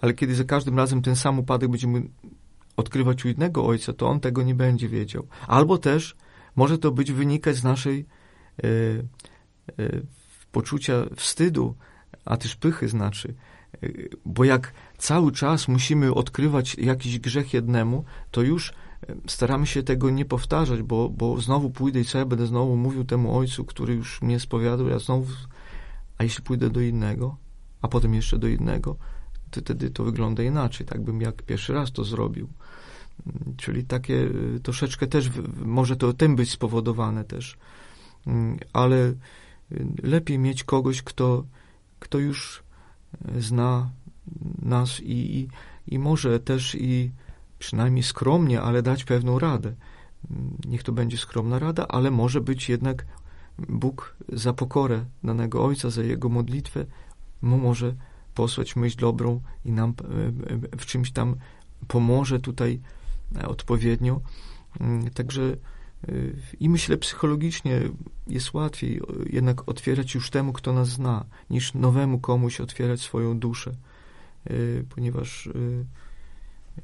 [0.00, 2.02] ale kiedy za każdym razem ten sam upadek będziemy
[2.76, 5.26] odkrywać u innego ojca, to on tego nie będzie wiedział.
[5.46, 6.16] Albo też
[6.56, 8.06] może to być wynikać z naszej
[8.58, 10.00] e, e,
[10.52, 11.74] poczucia wstydu,
[12.24, 13.34] a też pychy znaczy.
[13.82, 13.88] E,
[14.24, 18.72] bo jak cały czas musimy odkrywać jakiś grzech jednemu, to już
[19.26, 23.04] staramy się tego nie powtarzać, bo, bo znowu pójdę i co ja będę znowu mówił
[23.04, 25.26] temu ojcu, który już mnie spowiadał, ja znowu,
[26.18, 27.36] a jeśli pójdę do innego,
[27.82, 28.96] a potem jeszcze do innego,
[29.50, 32.48] to wtedy to wygląda inaczej, tak bym jak pierwszy raz to zrobił.
[33.56, 35.30] Czyli takie y, troszeczkę też
[35.64, 37.56] może to tym być spowodowane też.
[38.26, 39.14] Mm, ale y,
[40.02, 41.44] lepiej mieć kogoś, kto,
[41.98, 42.62] kto już
[43.36, 43.90] y, zna
[44.62, 45.48] nas i, i,
[45.86, 47.10] i może też i
[47.58, 49.74] przynajmniej skromnie, ale dać pewną radę.
[50.30, 53.06] Mm, niech to będzie skromna rada, ale może być jednak
[53.58, 56.86] Bóg za pokorę danego Ojca, za Jego modlitwę,
[57.42, 57.94] mu może
[58.34, 59.94] posłać myśl dobrą i nam
[60.78, 61.36] w czymś tam
[61.88, 62.80] pomoże tutaj
[63.34, 64.20] E, odpowiednio.
[64.80, 65.42] Mm, także
[66.08, 66.12] e,
[66.60, 67.80] i myślę, psychologicznie
[68.26, 73.70] jest łatwiej jednak otwierać już temu, kto nas zna, niż nowemu komuś otwierać swoją duszę,
[74.44, 74.52] e,
[74.88, 75.48] ponieważ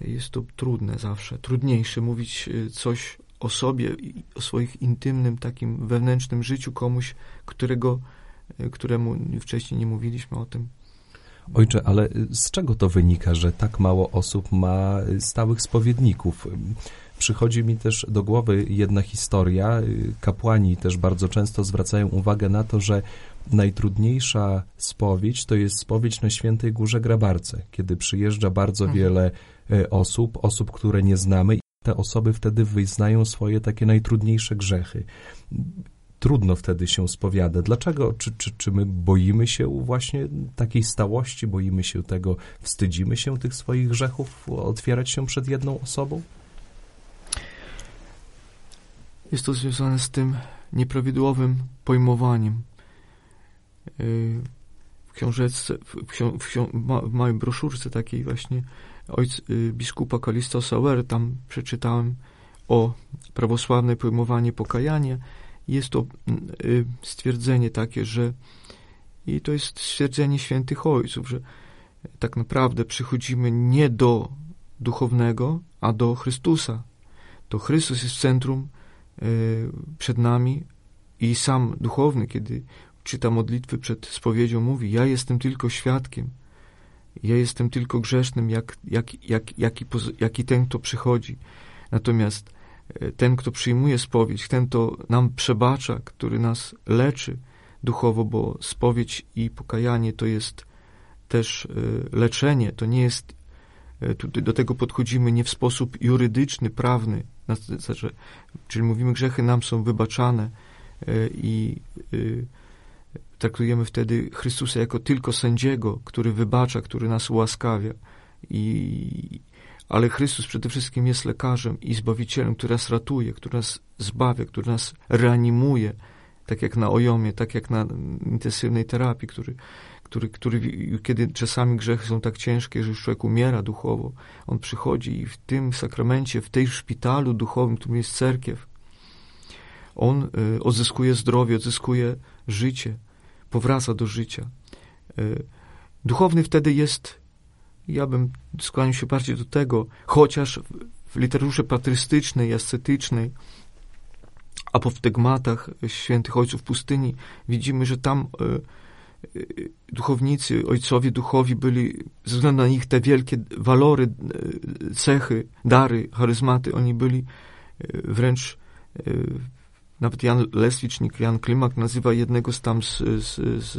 [0.00, 3.96] jest to trudne zawsze, trudniejsze mówić coś o sobie,
[4.34, 7.14] o swoich intymnym, takim wewnętrznym życiu komuś,
[7.46, 8.00] którego,
[8.72, 10.68] któremu wcześniej nie mówiliśmy o tym.
[11.54, 16.48] Ojcze, ale z czego to wynika, że tak mało osób ma stałych spowiedników?
[17.18, 19.80] Przychodzi mi też do głowy jedna historia.
[20.20, 23.02] Kapłani też bardzo często zwracają uwagę na to, że
[23.52, 28.98] najtrudniejsza spowiedź to jest spowiedź na Świętej Górze Grabarce, kiedy przyjeżdża bardzo mhm.
[28.98, 29.30] wiele
[29.70, 35.04] e, osób, osób, które nie znamy i te osoby wtedy wyznają swoje takie najtrudniejsze grzechy
[36.22, 37.62] trudno wtedy się spowiada.
[37.62, 38.12] Dlaczego?
[38.12, 43.54] Czy, czy, czy my boimy się właśnie takiej stałości, boimy się tego, wstydzimy się tych
[43.54, 46.22] swoich grzechów, otwierać się przed jedną osobą?
[49.32, 50.36] Jest to związane z tym
[50.72, 52.62] nieprawidłowym pojmowaniem.
[54.00, 54.40] Y,
[55.06, 56.56] w książeczce, w, ksią, w,
[57.02, 58.62] w małej broszurce takiej właśnie
[59.08, 62.14] ojc, y, biskupa Kalisto Sauer, tam przeczytałem
[62.68, 62.94] o
[63.34, 65.18] prawosławne pojmowanie pokajania
[65.68, 68.32] jest to mm, y, stwierdzenie takie, że
[69.26, 71.40] i to jest stwierdzenie świętych ojców, że
[72.18, 74.28] tak naprawdę przychodzimy nie do
[74.80, 76.82] duchownego, a do Chrystusa.
[77.48, 78.68] To Chrystus jest w centrum
[79.22, 80.62] y, przed nami
[81.20, 82.62] i sam duchowny, kiedy
[83.04, 86.30] czyta modlitwy przed spowiedzią, mówi: Ja jestem tylko świadkiem.
[87.22, 89.86] Ja jestem tylko grzesznym, jak, jak, jak, jak, i,
[90.20, 91.38] jak i ten, kto przychodzi.
[91.90, 92.51] Natomiast
[93.16, 97.38] ten, kto przyjmuje spowiedź, ten, kto nam przebacza, który nas leczy
[97.84, 100.66] duchowo, bo spowiedź i pokajanie to jest
[101.28, 103.34] też e, leczenie, to nie jest,
[104.00, 107.22] e, do tego podchodzimy nie w sposób jurydyczny, prawny,
[107.78, 108.10] znaczy,
[108.68, 110.50] czyli mówimy, grzechy nam są wybaczane
[111.34, 111.80] i
[113.38, 117.94] traktujemy wtedy Chrystusa jako tylko sędziego, który wybacza, który nas ułaskawia.
[118.50, 119.40] I,
[119.88, 124.70] ale Chrystus przede wszystkim jest lekarzem i zbawicielem, który nas ratuje, który nas zbawia, który
[124.70, 125.92] nas reanimuje,
[126.46, 127.86] tak jak na ojomie, tak jak na
[128.26, 129.54] intensywnej terapii, który,
[130.02, 130.60] który, który
[131.02, 134.12] kiedy czasami grzechy są tak ciężkie, że już człowiek umiera duchowo,
[134.46, 138.66] on przychodzi i w tym sakramencie, w tej szpitalu duchowym, którym jest cerkiew,
[139.94, 142.16] on y, odzyskuje zdrowie, odzyskuje
[142.48, 142.96] życie,
[143.50, 144.48] powraca do życia.
[145.18, 145.22] E,
[146.04, 147.20] duchowny wtedy jest,
[147.88, 150.60] ja bym skłaniał się bardziej do tego, chociaż
[151.06, 153.30] w literaturze patrystycznej, ascetycznej,
[154.72, 157.14] apoftegmatach świętych ojców pustyni
[157.48, 159.44] widzimy, że tam e, e,
[159.92, 164.08] duchownicy, ojcowie duchowi byli, ze względu na ich te wielkie walory,
[164.96, 167.24] cechy, dary, charyzmaty, oni byli
[168.04, 168.58] wręcz
[170.02, 173.34] nawet Jan Leslicznik, Jan Klimak nazywa jednego z tam z, z,
[173.64, 173.72] z,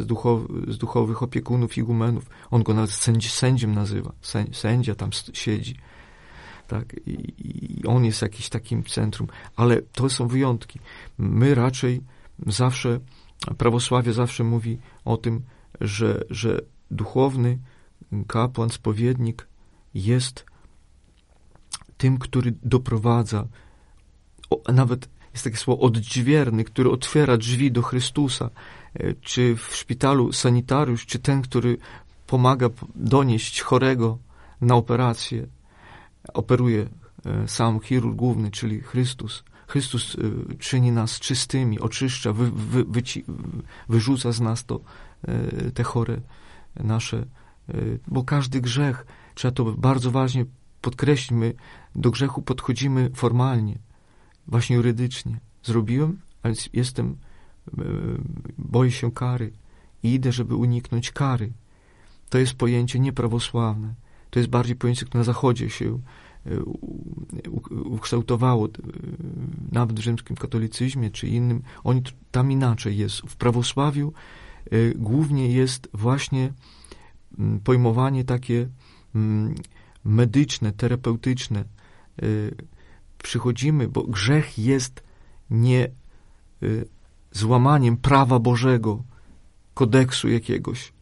[0.68, 2.30] z duchowych opiekunów, igumenów.
[2.52, 4.14] On go nawet sędzi, sędziem nazywa.
[4.52, 5.76] Sędzia tam siedzi.
[6.68, 6.96] Tak?
[7.06, 7.34] I,
[7.80, 9.28] I on jest jakiś takim centrum.
[9.56, 10.80] Ale to są wyjątki.
[11.18, 12.02] My raczej
[12.48, 13.00] zawsze,
[13.58, 15.42] prawosławie zawsze mówi o tym,
[15.82, 16.62] że, że
[16.92, 17.60] duchowny
[18.28, 19.48] kapłan, spowiednik
[19.94, 20.46] jest
[21.98, 23.48] tym, który doprowadza,
[24.74, 28.50] nawet jest takie słowo odźwierny, który otwiera drzwi do Chrystusa,
[28.94, 31.78] e, czy w szpitalu sanitariusz, czy ten, który
[32.28, 34.18] pomaga donieść chorego
[34.62, 35.48] na operację,
[36.34, 36.90] operuje
[37.26, 39.44] e, sam chirurg główny, czyli Chrystus.
[39.68, 43.26] Chrystus e, czyni nas czystymi, oczyszcza, wy, wy, wyci,
[43.90, 44.80] wyrzuca z nas to,
[45.74, 46.22] te chore
[46.76, 47.26] nasze,
[48.08, 49.06] bo każdy grzech,
[49.36, 50.46] trzeba to bardzo ważnie
[50.82, 51.54] podkreślić, my
[51.96, 53.78] do grzechu podchodzimy formalnie,
[54.48, 55.40] właśnie jurydycznie.
[55.64, 57.18] Zrobiłem, ale jestem,
[57.78, 57.84] e,
[58.58, 59.52] boję się kary
[60.04, 61.52] i idę, żeby uniknąć kary.
[62.30, 63.94] To jest pojęcie nieprawosławne.
[64.30, 66.00] To jest bardziej pojęcie, które na Zachodzie się
[66.46, 66.60] e,
[67.72, 68.70] ukształtowało, e,
[69.72, 71.62] nawet w rzymskim katolicyzmie czy innym.
[71.84, 73.18] Oni tam inaczej jest.
[73.18, 74.14] W prawosławiu
[74.96, 76.54] głównie jest właśnie
[77.64, 78.68] pojmowanie takie
[80.04, 81.66] medyczne, terapeutyczne,
[83.24, 85.04] przychodzimy, bo grzech jest
[85.50, 85.88] nie
[86.64, 86.86] y,
[87.32, 89.04] złamaniem prawa Bożego,
[89.74, 90.94] kodeksu jakiegoś,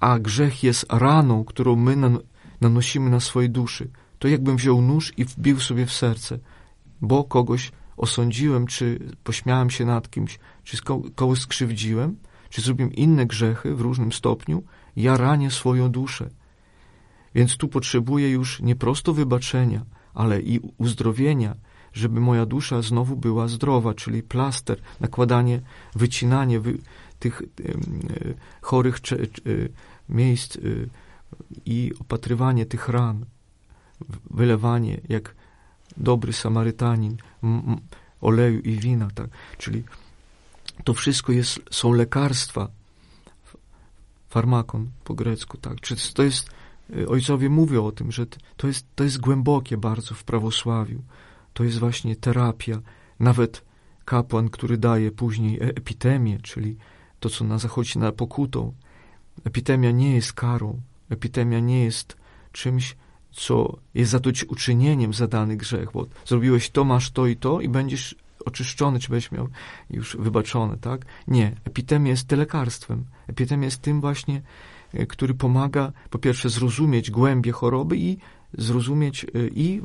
[0.00, 2.18] a grzech jest raną, którą my nan
[2.60, 3.90] nanosimy na swojej duszy.
[4.18, 6.38] To jakbym wziął nóż i wbił sobie w serce,
[7.00, 10.76] bo kogoś osądziłem, czy pośmiałem się nad kimś, czy
[11.14, 12.16] kogoś skrzywdziłem,
[12.50, 14.62] czy zrobiłem inne grzechy w różnym stopniu,
[14.96, 16.30] ja ranię swoją duszę.
[17.34, 19.84] Więc tu potrzebuję już nie prosto wybaczenia,
[20.14, 21.54] ale i uzdrowienia,
[21.92, 25.60] żeby moja dusza znowu była zdrowa, czyli plaster, nakładanie,
[25.94, 26.78] wycinanie wy,
[27.18, 29.72] tych y, chorych cze, y,
[30.08, 30.88] miejsc y,
[31.66, 33.24] i opatrywanie tych ran,
[34.30, 35.34] wylewanie jak
[35.96, 37.16] dobry Samarytanin
[38.20, 39.28] oleju i wina, tak?
[39.58, 39.84] Czyli
[40.84, 42.68] to wszystko jest, są lekarstwa,
[44.28, 45.80] farmakon po grecku, tak?
[45.80, 46.53] Czy to jest Y,
[47.08, 48.26] ojcowie mówią o tym, że
[48.56, 51.02] to jest, to jest głębokie bardzo w prawosławiu.
[51.52, 52.80] To jest właśnie terapia.
[53.20, 53.64] Nawet
[54.04, 56.76] kapłan, który daje później e, epitemię, czyli
[57.20, 58.72] to, co na zachodzi na pokutą.
[59.44, 60.80] Epitemia nie jest karą.
[61.10, 62.16] Epitemia nie jest
[62.52, 62.96] czymś,
[63.32, 68.14] co jest zadośćuczynieniem za dany grzech, bo zrobiłeś to, masz to i to i będziesz
[68.44, 69.48] oczyszczony, czy będziesz miał
[69.90, 71.06] już wybaczone, tak?
[71.28, 71.56] Nie.
[71.64, 73.04] Epitemia jest lekarstwem.
[73.26, 74.42] Epitemia jest tym właśnie,
[75.08, 78.18] który pomaga po pierwsze zrozumieć głębie choroby i
[78.58, 79.80] zrozumieć e, i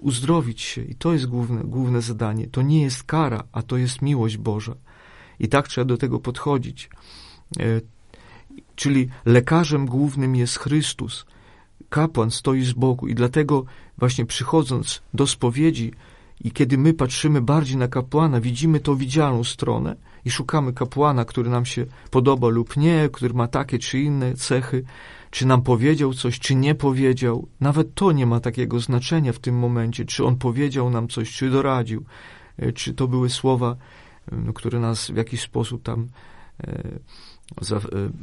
[0.00, 0.82] uzdrowić się.
[0.82, 2.46] I to jest główne, główne zadanie.
[2.46, 4.74] To nie jest kara, a to jest miłość Boża.
[5.40, 6.90] I tak trzeba do tego podchodzić.
[7.58, 7.80] E,
[8.74, 11.26] czyli lekarzem głównym jest Chrystus.
[11.88, 13.64] Kapłan stoi z boku i dlatego
[13.98, 15.92] właśnie przychodząc do spowiedzi
[16.40, 21.50] i kiedy my patrzymy bardziej na kapłana, widzimy tą widzialną stronę, i szukamy kapłana, który
[21.50, 24.84] nam się podoba lub nie, który ma takie czy inne cechy,
[25.30, 27.48] czy nam powiedział coś, czy nie powiedział.
[27.60, 31.50] Nawet to nie ma takiego znaczenia w tym momencie, czy on powiedział nam coś, czy
[31.50, 32.04] doradził,
[32.58, 33.76] e, czy to były słowa,
[34.32, 36.08] no, które nas w jakiś sposób tam
[36.66, 36.82] e,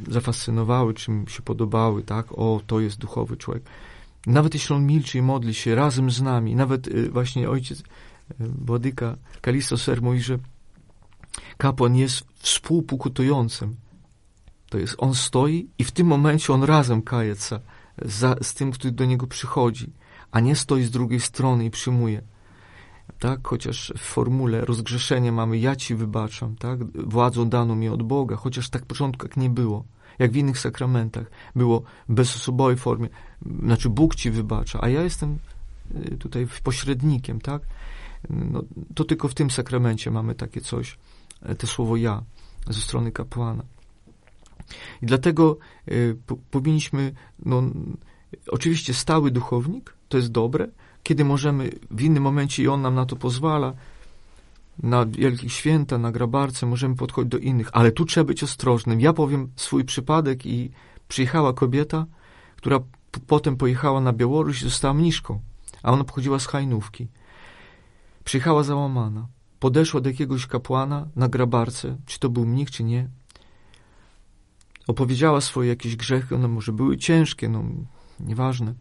[0.08, 2.26] zafascynowały, czym się podobały, tak?
[2.32, 3.64] O, to jest duchowy człowiek.
[4.28, 7.84] Nawet jeśli on milczy i modli się razem z nami, nawet właśnie ojciec
[8.40, 10.40] Władyka Kalisto Ser mówi, że
[11.58, 13.76] kapłan jest współpokutującym.
[14.70, 17.60] To jest, on stoi i w tym momencie on razem kaje się
[18.02, 19.94] za, z tym, który do niego przychodzi,
[20.32, 22.22] a nie stoi z drugiej strony i przyjmuje.
[23.20, 28.36] Tak, chociaż w formule rozgrzeszenia mamy ja ci wybaczam, tak, władzą daną mi od Boga,
[28.36, 29.84] chociaż tak w początku jak nie było,
[30.20, 33.10] jak w innych sakramentach było bezosobowej formie,
[33.64, 35.38] znaczy Bóg ci wybacza, a ja jestem
[35.96, 37.62] y, tutaj pośrednikiem, tak,
[38.30, 38.62] no,
[38.96, 40.98] to tylko w tym sakramencie mamy takie coś,
[41.58, 42.24] te słowo ja
[42.70, 43.64] ze strony kapłana.
[45.02, 45.58] I dlatego
[45.92, 47.14] y, po, powinniśmy,
[47.46, 47.64] no,
[48.48, 50.68] oczywiście stały duchownik, to jest dobre,
[51.04, 53.74] kiedy możemy w innym momencie i on nam na to pozwala,
[54.84, 59.02] na wielkich święta, na grabarce, możemy podchodzić do innych, ale tu trzeba być ostrożnym.
[59.02, 60.72] Ja powiem swój przypadek i
[61.08, 62.06] przyjechała kobieta,
[62.56, 62.80] która
[63.28, 65.40] potem pojechała na Białoruś i została mniszką,
[65.84, 67.08] a ona pochodziła z Hajnówki.
[68.24, 69.28] Przyjechała załamana.
[69.66, 73.10] Podeszła do jakiegoś kapłana na grabarce, czy to był mnich, czy nie.
[74.88, 77.64] Opowiedziała swoje jakieś grzechy, one może były ciężkie, no
[78.20, 78.74] nieważne.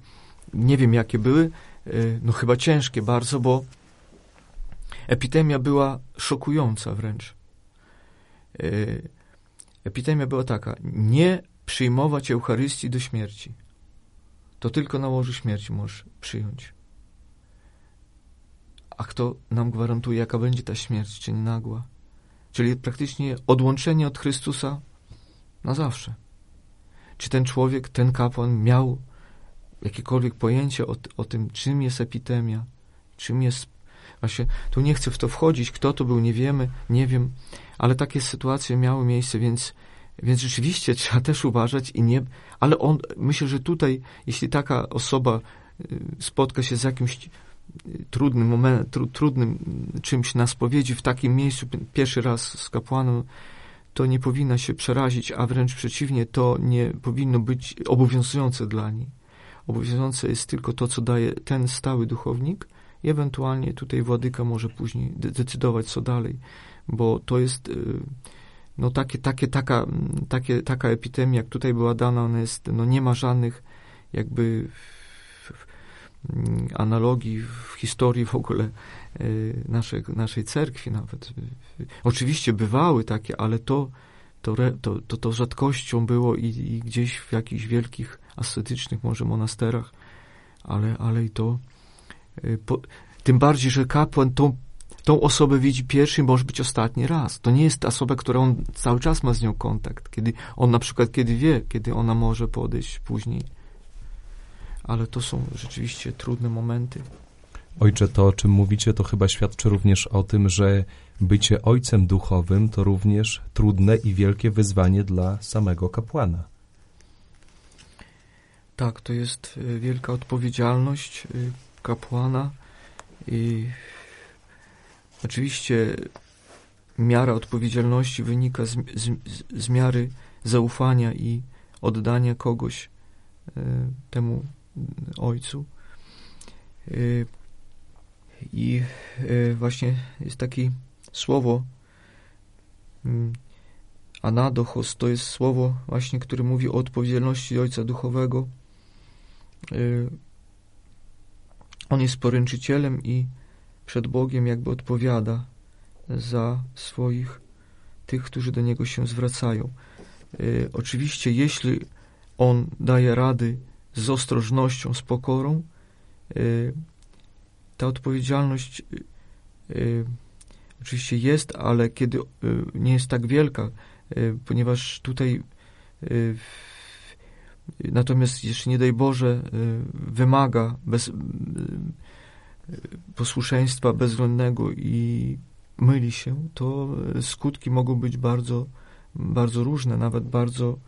[0.55, 1.51] Nie wiem, jakie były,
[1.87, 1.91] e,
[2.23, 3.65] no chyba ciężkie bardzo, bo
[5.07, 7.35] epidemia była szokująca wręcz.
[8.59, 8.67] E,
[9.85, 13.55] epidemia była taka, nie przyjmować Eucharystii do śmierci.
[14.61, 16.74] To tylko na łożu śmierci możesz przyjąć.
[18.97, 21.85] A kto nam gwarantuje, jaka będzie ta śmierć, czy nagła?
[22.53, 24.81] Czyli praktycznie odłączenie od Chrystusa
[25.65, 26.15] na zawsze.
[27.19, 28.99] Czy ten człowiek, ten kapłan miał
[29.83, 32.65] jakiekolwiek pojęcie o, o tym, czym jest epidemia,
[33.17, 33.67] czym jest.
[34.21, 37.31] Właśnie tu nie chcę w to wchodzić, kto to był, nie wiemy, nie wiem,
[37.79, 39.75] ale takie sytuacje miały miejsce, więc,
[40.23, 42.23] więc rzeczywiście trzeba też uważać i nie.
[42.61, 45.41] Ale on, myślę, że tutaj, jeśli taka osoba
[45.81, 47.31] y, spotka się z jakimś
[48.11, 49.59] trudnym moment, tru, trudnym
[50.03, 53.23] czymś na spowiedzi w takim miejscu, pierwszy raz z kapłanem,
[53.95, 59.07] to nie powinna się przerazić, a wręcz przeciwnie, to nie powinno być obowiązujące dla niej.
[59.67, 62.69] Obowiązujące jest tylko to, co daje ten stały duchownik
[63.03, 66.39] i ewentualnie tutaj władyka może później decydować, co dalej,
[66.89, 68.01] bo to jest y,
[68.79, 69.87] no takie, takie, taka,
[70.29, 73.63] takie, taka epidemia, jak tutaj była dana, ona jest, no nie ma żadnych
[74.13, 74.69] jakby
[76.75, 78.71] analogii w historii w ogóle e,
[79.69, 81.33] naszej, naszej cerkwi nawet.
[82.05, 83.91] Oczywiście bywały takie, ale to,
[84.43, 89.93] to, to, to, to rzadkością było i, i gdzieś w jakichś wielkich ascetycznych może monasterach,
[90.63, 91.59] ale, ale i to
[92.43, 92.81] e, po,
[93.23, 94.57] tym bardziej, że kapłan tą,
[95.05, 97.41] tą osobę widzi pierwszy może być ostatni raz.
[97.41, 100.11] To nie jest ta osoba, która on cały czas ma z nią kontakt.
[100.11, 103.43] Kiedy on na przykład kiedy wie, kiedy ona może podejść później
[104.85, 107.01] ale to są rzeczywiście trudne momenty.
[107.81, 110.85] Ojcze, to o czym mówicie, to chyba świadczy również o tym, że
[111.21, 116.45] bycie ojcem duchowym to również trudne i wielkie wyzwanie dla samego kapłana.
[118.77, 122.51] Tak, to jest y, wielka odpowiedzialność y, kapłana
[123.29, 123.67] i
[125.25, 125.97] oczywiście
[126.99, 129.11] miara odpowiedzialności wynika z, z,
[129.57, 130.11] z miary
[130.45, 131.43] zaufania i
[131.83, 132.89] oddania kogoś
[133.57, 133.61] y,
[134.11, 134.45] temu
[135.19, 135.65] Ojcu.
[136.91, 137.27] Y,
[138.53, 138.83] I
[139.21, 140.71] y, właśnie jest takie
[141.13, 141.63] słowo
[143.05, 143.33] mm,
[144.23, 148.49] anadochos, to jest słowo właśnie, które mówi o odpowiedzialności Ojca Duchowego.
[149.73, 150.11] Y,
[151.91, 153.27] on jest poręczycielem i
[153.87, 155.45] przed Bogiem jakby odpowiada
[156.09, 157.41] za swoich,
[158.07, 159.71] tych, którzy do Niego się zwracają.
[160.73, 161.81] Oczywiście, jeśli
[162.39, 163.57] On daje rady
[163.95, 165.63] z ostrożnością, z pokorą.
[166.37, 166.73] Y,
[167.77, 168.83] ta odpowiedzialność
[169.73, 170.05] y, y,
[170.83, 172.19] oczywiście jest, ale kiedy
[172.75, 173.71] nie jest tak wielka,
[174.45, 175.43] ponieważ tutaj
[177.85, 179.43] natomiast jeśli nie daj Boże
[179.93, 181.11] wymaga bez,
[183.17, 185.39] posłuszeństwa bezwzględnego i
[185.79, 186.89] myli się, to
[187.21, 188.67] skutki mogą być bardzo,
[189.15, 190.79] bardzo różne, nawet bardzo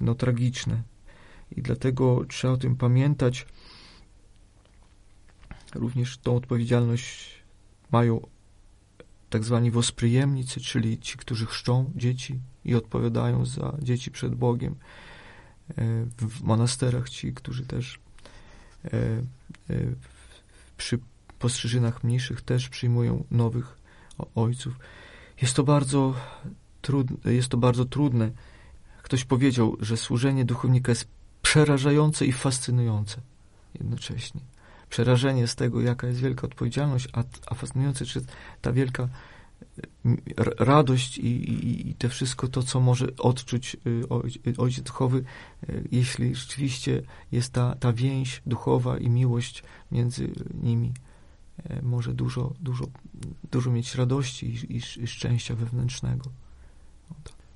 [0.00, 0.82] no, tragiczne
[1.56, 3.46] i dlatego trzeba o tym pamiętać.
[5.74, 7.42] Również tą odpowiedzialność
[7.90, 8.26] mają
[9.30, 14.74] tak zwani wospryjemnicy, czyli ci, którzy chrzczą dzieci i odpowiadają za dzieci przed Bogiem.
[15.70, 15.74] E,
[16.18, 17.98] w monasterach ci, którzy też
[18.84, 19.22] e, e,
[20.76, 20.98] przy
[21.38, 23.76] postrzyżynach mniejszych też przyjmują nowych
[24.34, 24.78] ojców.
[25.42, 26.14] Jest to bardzo
[26.82, 28.30] trud, jest to bardzo trudne.
[29.02, 31.08] Ktoś powiedział, że służenie duchownika jest
[31.52, 33.20] przerażające i fascynujące
[33.74, 34.40] jednocześnie.
[34.90, 38.20] Przerażenie z tego, jaka jest wielka odpowiedzialność, a, a fascynujące, czy
[38.60, 39.08] ta wielka
[40.58, 45.24] radość i, i, i te wszystko to, co może odczuć y, ojciec duchowy,
[45.68, 50.30] y, jeśli rzeczywiście jest ta, ta więź duchowa i miłość między
[50.62, 50.92] nimi,
[51.64, 52.84] e, może dużo, dużo,
[53.50, 56.30] dużo mieć radości i, i szczęścia wewnętrznego.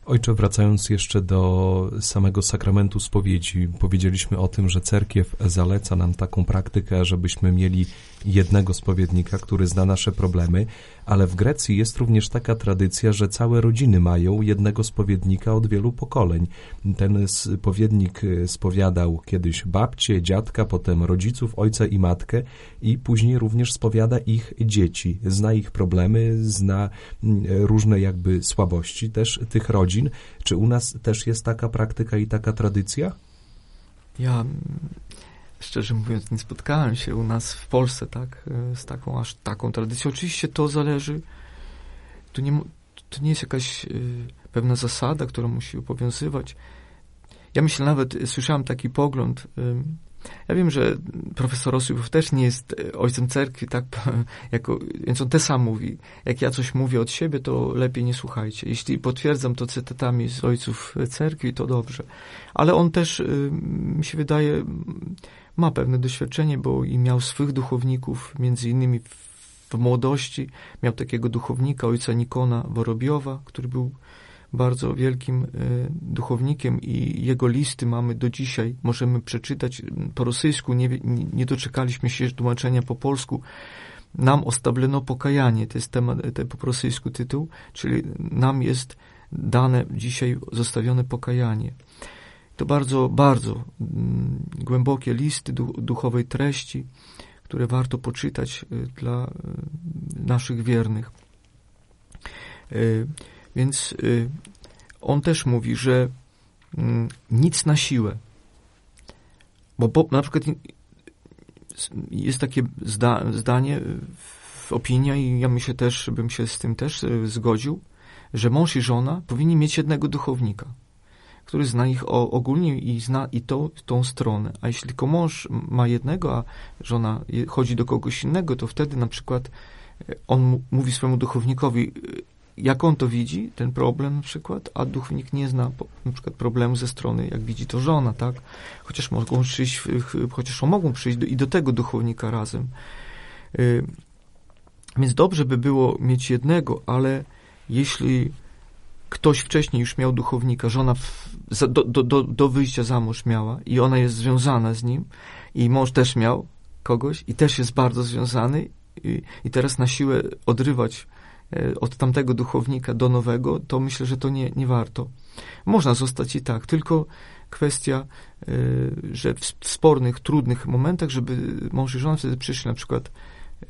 [0.06, 6.44] Ojcze, wracając jeszcze do samego sakramentu spowiedzi, powiedzieliśmy o tym, że cerkiew zaleca nam taką
[6.44, 7.86] praktykę, żebyśmy mieli
[8.26, 10.66] jednego spowiednika, który zna nasze problemy,
[11.06, 15.92] ale w Grecji jest również taka tradycja, że całe rodziny mają jednego spowiednika od wielu
[15.92, 16.46] pokoleń.
[16.96, 22.42] Ten spowiednik e, spowiadał kiedyś babcie, dziadka, potem rodziców, ojca i matkę
[22.82, 25.18] i później również spowiada ich dzieci.
[25.26, 26.90] Zna ich problemy, zna
[27.46, 30.10] różne jakby słabości też tych rodzin.
[30.44, 33.12] Czy u nas też jest taka praktyka i taka tradycja?
[34.18, 34.44] Ja
[35.60, 39.72] szczerze mówiąc, nie spotkałem się u nas w Polsce tak, e, z taką aż taką
[39.72, 40.10] tradycją.
[40.10, 41.20] Oczywiście to zależy,
[42.32, 42.60] to nie,
[43.10, 43.88] to nie jest jakaś y,
[44.52, 46.56] pewna zasada, która musi obowiązywać.
[47.54, 49.74] Ja myślę nawet, słyszałem taki pogląd, y,
[50.48, 50.96] ja wiem, że
[51.34, 53.84] profesor Osipów też nie jest ojcem cerkwi, tak,
[54.52, 55.98] jako, więc on te sam mówi.
[56.24, 58.68] Jak ja coś mówię od siebie, to lepiej nie słuchajcie.
[58.68, 62.04] Jeśli potwierdzam to cytatami z ojców cerkwi, to dobrze.
[62.54, 63.22] Ale on też,
[63.96, 64.64] mi się wydaje,
[65.56, 70.48] ma pewne doświadczenie, bo i miał swych duchowników, między innymi w młodości
[70.82, 73.90] miał takiego duchownika, ojca Nikona Worobiowa, który był
[74.52, 75.48] bardzo wielkim e,
[75.90, 79.82] duchownikiem i jego listy mamy do dzisiaj, możemy przeczytać
[80.14, 80.88] po rosyjsku, nie,
[81.32, 83.40] nie doczekaliśmy się tłumaczenia po polsku.
[84.14, 88.96] Nam ostableno pokajanie, to jest temat, to po rosyjsku tytuł, czyli nam jest
[89.32, 91.74] dane dzisiaj zostawione pokajanie.
[92.56, 96.86] To bardzo, bardzo mm, głębokie listy duchowej treści,
[97.42, 99.30] które warto poczytać y, dla y,
[100.26, 101.10] naszych wiernych.
[102.72, 103.06] Y,
[103.56, 103.94] więc
[105.00, 106.08] on też mówi, że
[106.78, 108.16] mm, nic na siłę.
[109.78, 110.44] Bo, na przykład
[112.10, 113.80] jest takie zda, zdanie,
[114.70, 117.80] opinia i ja myślę też, bym się z tym też zgodził,
[118.34, 120.66] że mąż i żona powinni mieć jednego duchownika
[121.46, 124.52] który zna ich ogólnie i zna i to, tą stronę.
[124.60, 126.44] A jeśli tylko mąż ma jednego, a
[126.80, 129.50] żona chodzi do kogoś innego, to wtedy na przykład
[130.08, 131.92] e, on mówi swojemu duchownikowi, e,
[132.56, 135.70] jak on to widzi, ten problem na przykład, a duchownik nie zna
[136.04, 138.34] na przykład problemu ze strony, jak widzi to żona, tak?
[138.84, 139.82] Chociaż mogą przyjść,
[140.30, 142.66] chociaż mogą przyjść do, i do tego duchownika razem.
[143.58, 143.62] E,
[144.96, 147.24] więc dobrze by było mieć jednego, ale
[147.70, 148.30] jeśli
[149.16, 150.94] ktoś wcześniej już miał duchownika, żona
[151.68, 155.04] do, do, do, do wyjścia za mąż miała i ona jest związana z nim
[155.54, 156.46] i mąż też miał
[156.82, 158.68] kogoś i też jest bardzo związany
[159.04, 161.06] i, i teraz na siłę odrywać
[161.52, 165.08] e, od tamtego duchownika do nowego, to myślę, że to nie, nie warto.
[165.66, 167.06] Można zostać i tak, tylko
[167.50, 168.06] kwestia,
[168.48, 168.52] e,
[169.12, 171.36] że w spornych, trudnych momentach, żeby
[171.72, 173.10] mąż i żona wtedy przyszli na przykład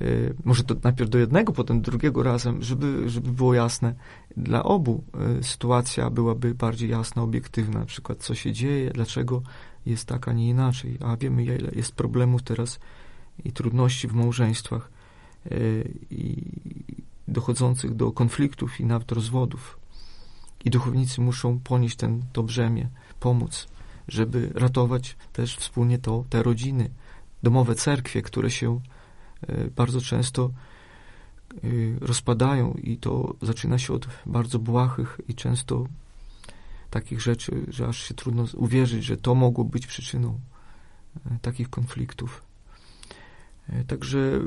[0.02, 3.94] Y, może to najpierw do jednego, potem do drugiego razem, żeby, żeby było jasne
[4.36, 5.04] dla obu.
[5.40, 9.42] Y, sytuacja byłaby bardziej jasna, obiektywna, na przykład co się dzieje, dlaczego
[9.86, 10.98] jest tak, a nie inaczej.
[11.00, 12.78] A wiemy, ile jest problemów teraz
[13.44, 14.90] i trudności w małżeństwach
[15.52, 16.42] y, i
[17.28, 19.78] dochodzących do konfliktów i nawet rozwodów.
[20.64, 22.88] I duchownicy muszą ponieść ten, to brzemię,
[23.20, 23.68] pomóc,
[24.08, 26.90] żeby ratować też wspólnie to, te rodziny,
[27.42, 28.80] domowe cerkwie, które się
[29.42, 30.50] E, bardzo często e,
[32.00, 35.86] rozpadają i to zaczyna się od bardzo błahych i często
[36.90, 40.40] takich rzeczy, że aż się trudno uwierzyć, że to mogło być przyczyną
[41.26, 42.42] e, takich konfliktów.
[43.86, 44.40] Także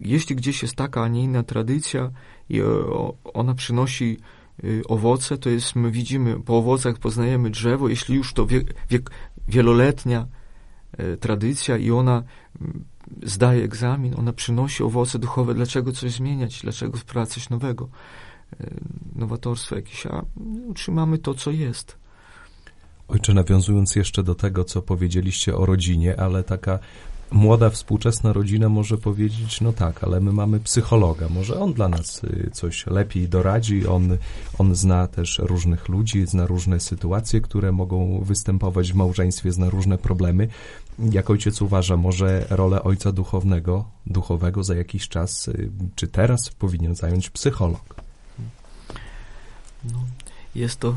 [0.00, 2.10] jeśli gdzieś jest taka, a nie inna tradycja
[2.48, 2.60] i
[3.34, 4.18] ona przynosi
[4.88, 8.60] owoce, to jest, my widzimy, po owocach poznajemy drzewo, jeśli już to wie,
[8.90, 8.98] wie,
[9.48, 10.26] wieloletnia
[11.20, 12.22] tradycja i ona
[13.22, 17.88] zdaje egzamin, ona przynosi owoce duchowe, dlaczego coś zmieniać, dlaczego wprowadzać coś nowego,
[18.60, 18.70] e,
[19.14, 20.24] nowatorstwo jakieś, a
[20.66, 21.96] utrzymamy to, co jest.
[23.08, 26.78] Ojcze, nawiązując jeszcze do tego, co powiedzieliście o rodzinie, ale taka
[27.30, 32.24] młoda, współczesna rodzina może powiedzieć, no tak, ale my mamy psychologa, może on dla nas
[32.24, 34.16] y, coś lepiej doradzi, on,
[34.58, 39.98] on zna też różnych ludzi, zna różne sytuacje, które mogą występować w małżeństwie, zna różne
[39.98, 40.48] problemy.
[40.98, 46.94] Jak ojciec uważa, może rolę ojca duchownego, duchowego za jakiś czas, y, czy teraz powinien
[46.94, 47.94] zająć psycholog?
[49.84, 50.04] No,
[50.54, 50.96] jest to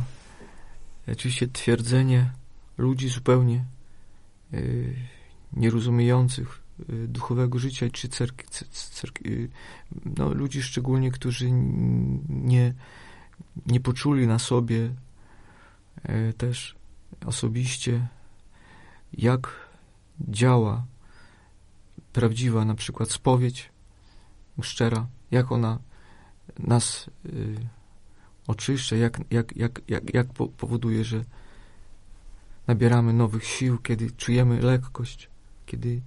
[1.11, 2.31] oczywiście twierdzenie
[2.77, 3.65] ludzi zupełnie
[5.53, 6.61] nierozumiejących
[7.07, 9.19] duchowego życia, czy cerk, cerk,
[10.17, 11.51] no, ludzi szczególnie, którzy
[12.29, 12.73] nie,
[13.65, 14.89] nie poczuli na sobie
[16.37, 16.75] też
[17.25, 18.07] osobiście,
[19.13, 19.60] jak
[20.27, 20.85] działa.
[22.13, 23.71] Prawdziwa na przykład spowiedź
[24.61, 25.79] szczera, jak ona
[26.59, 27.67] nas y,
[28.47, 31.23] oczyszcza, jak, jak, jak, jak, jak powoduje, że
[32.67, 35.29] nabieramy nowych sił, kiedy czujemy lekkość,
[35.65, 36.01] kiedy,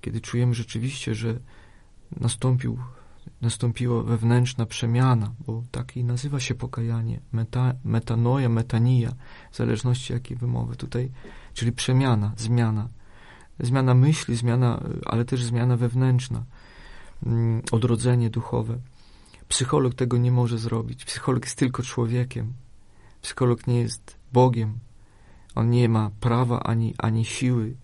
[0.00, 1.40] kiedy czujemy rzeczywiście, że
[2.20, 2.78] nastąpił,
[3.40, 9.14] nastąpiła wewnętrzna przemiana, bo tak i nazywa się pokajanie, meta, metanoja, metania,
[9.52, 10.76] w zależności jakiej wymowy.
[10.76, 11.10] Tutaj,
[11.54, 12.88] czyli przemiana, zmiana
[13.60, 16.44] zmiana myśli, zmiana, ale też zmiana wewnętrzna,
[17.26, 18.78] mm, odrodzenie duchowe.
[19.48, 21.04] Psycholog tego nie może zrobić.
[21.04, 22.52] Psycholog jest tylko człowiekiem.
[23.22, 24.78] Psycholog nie jest Bogiem.
[25.54, 27.74] On nie ma prawa ani, ani siły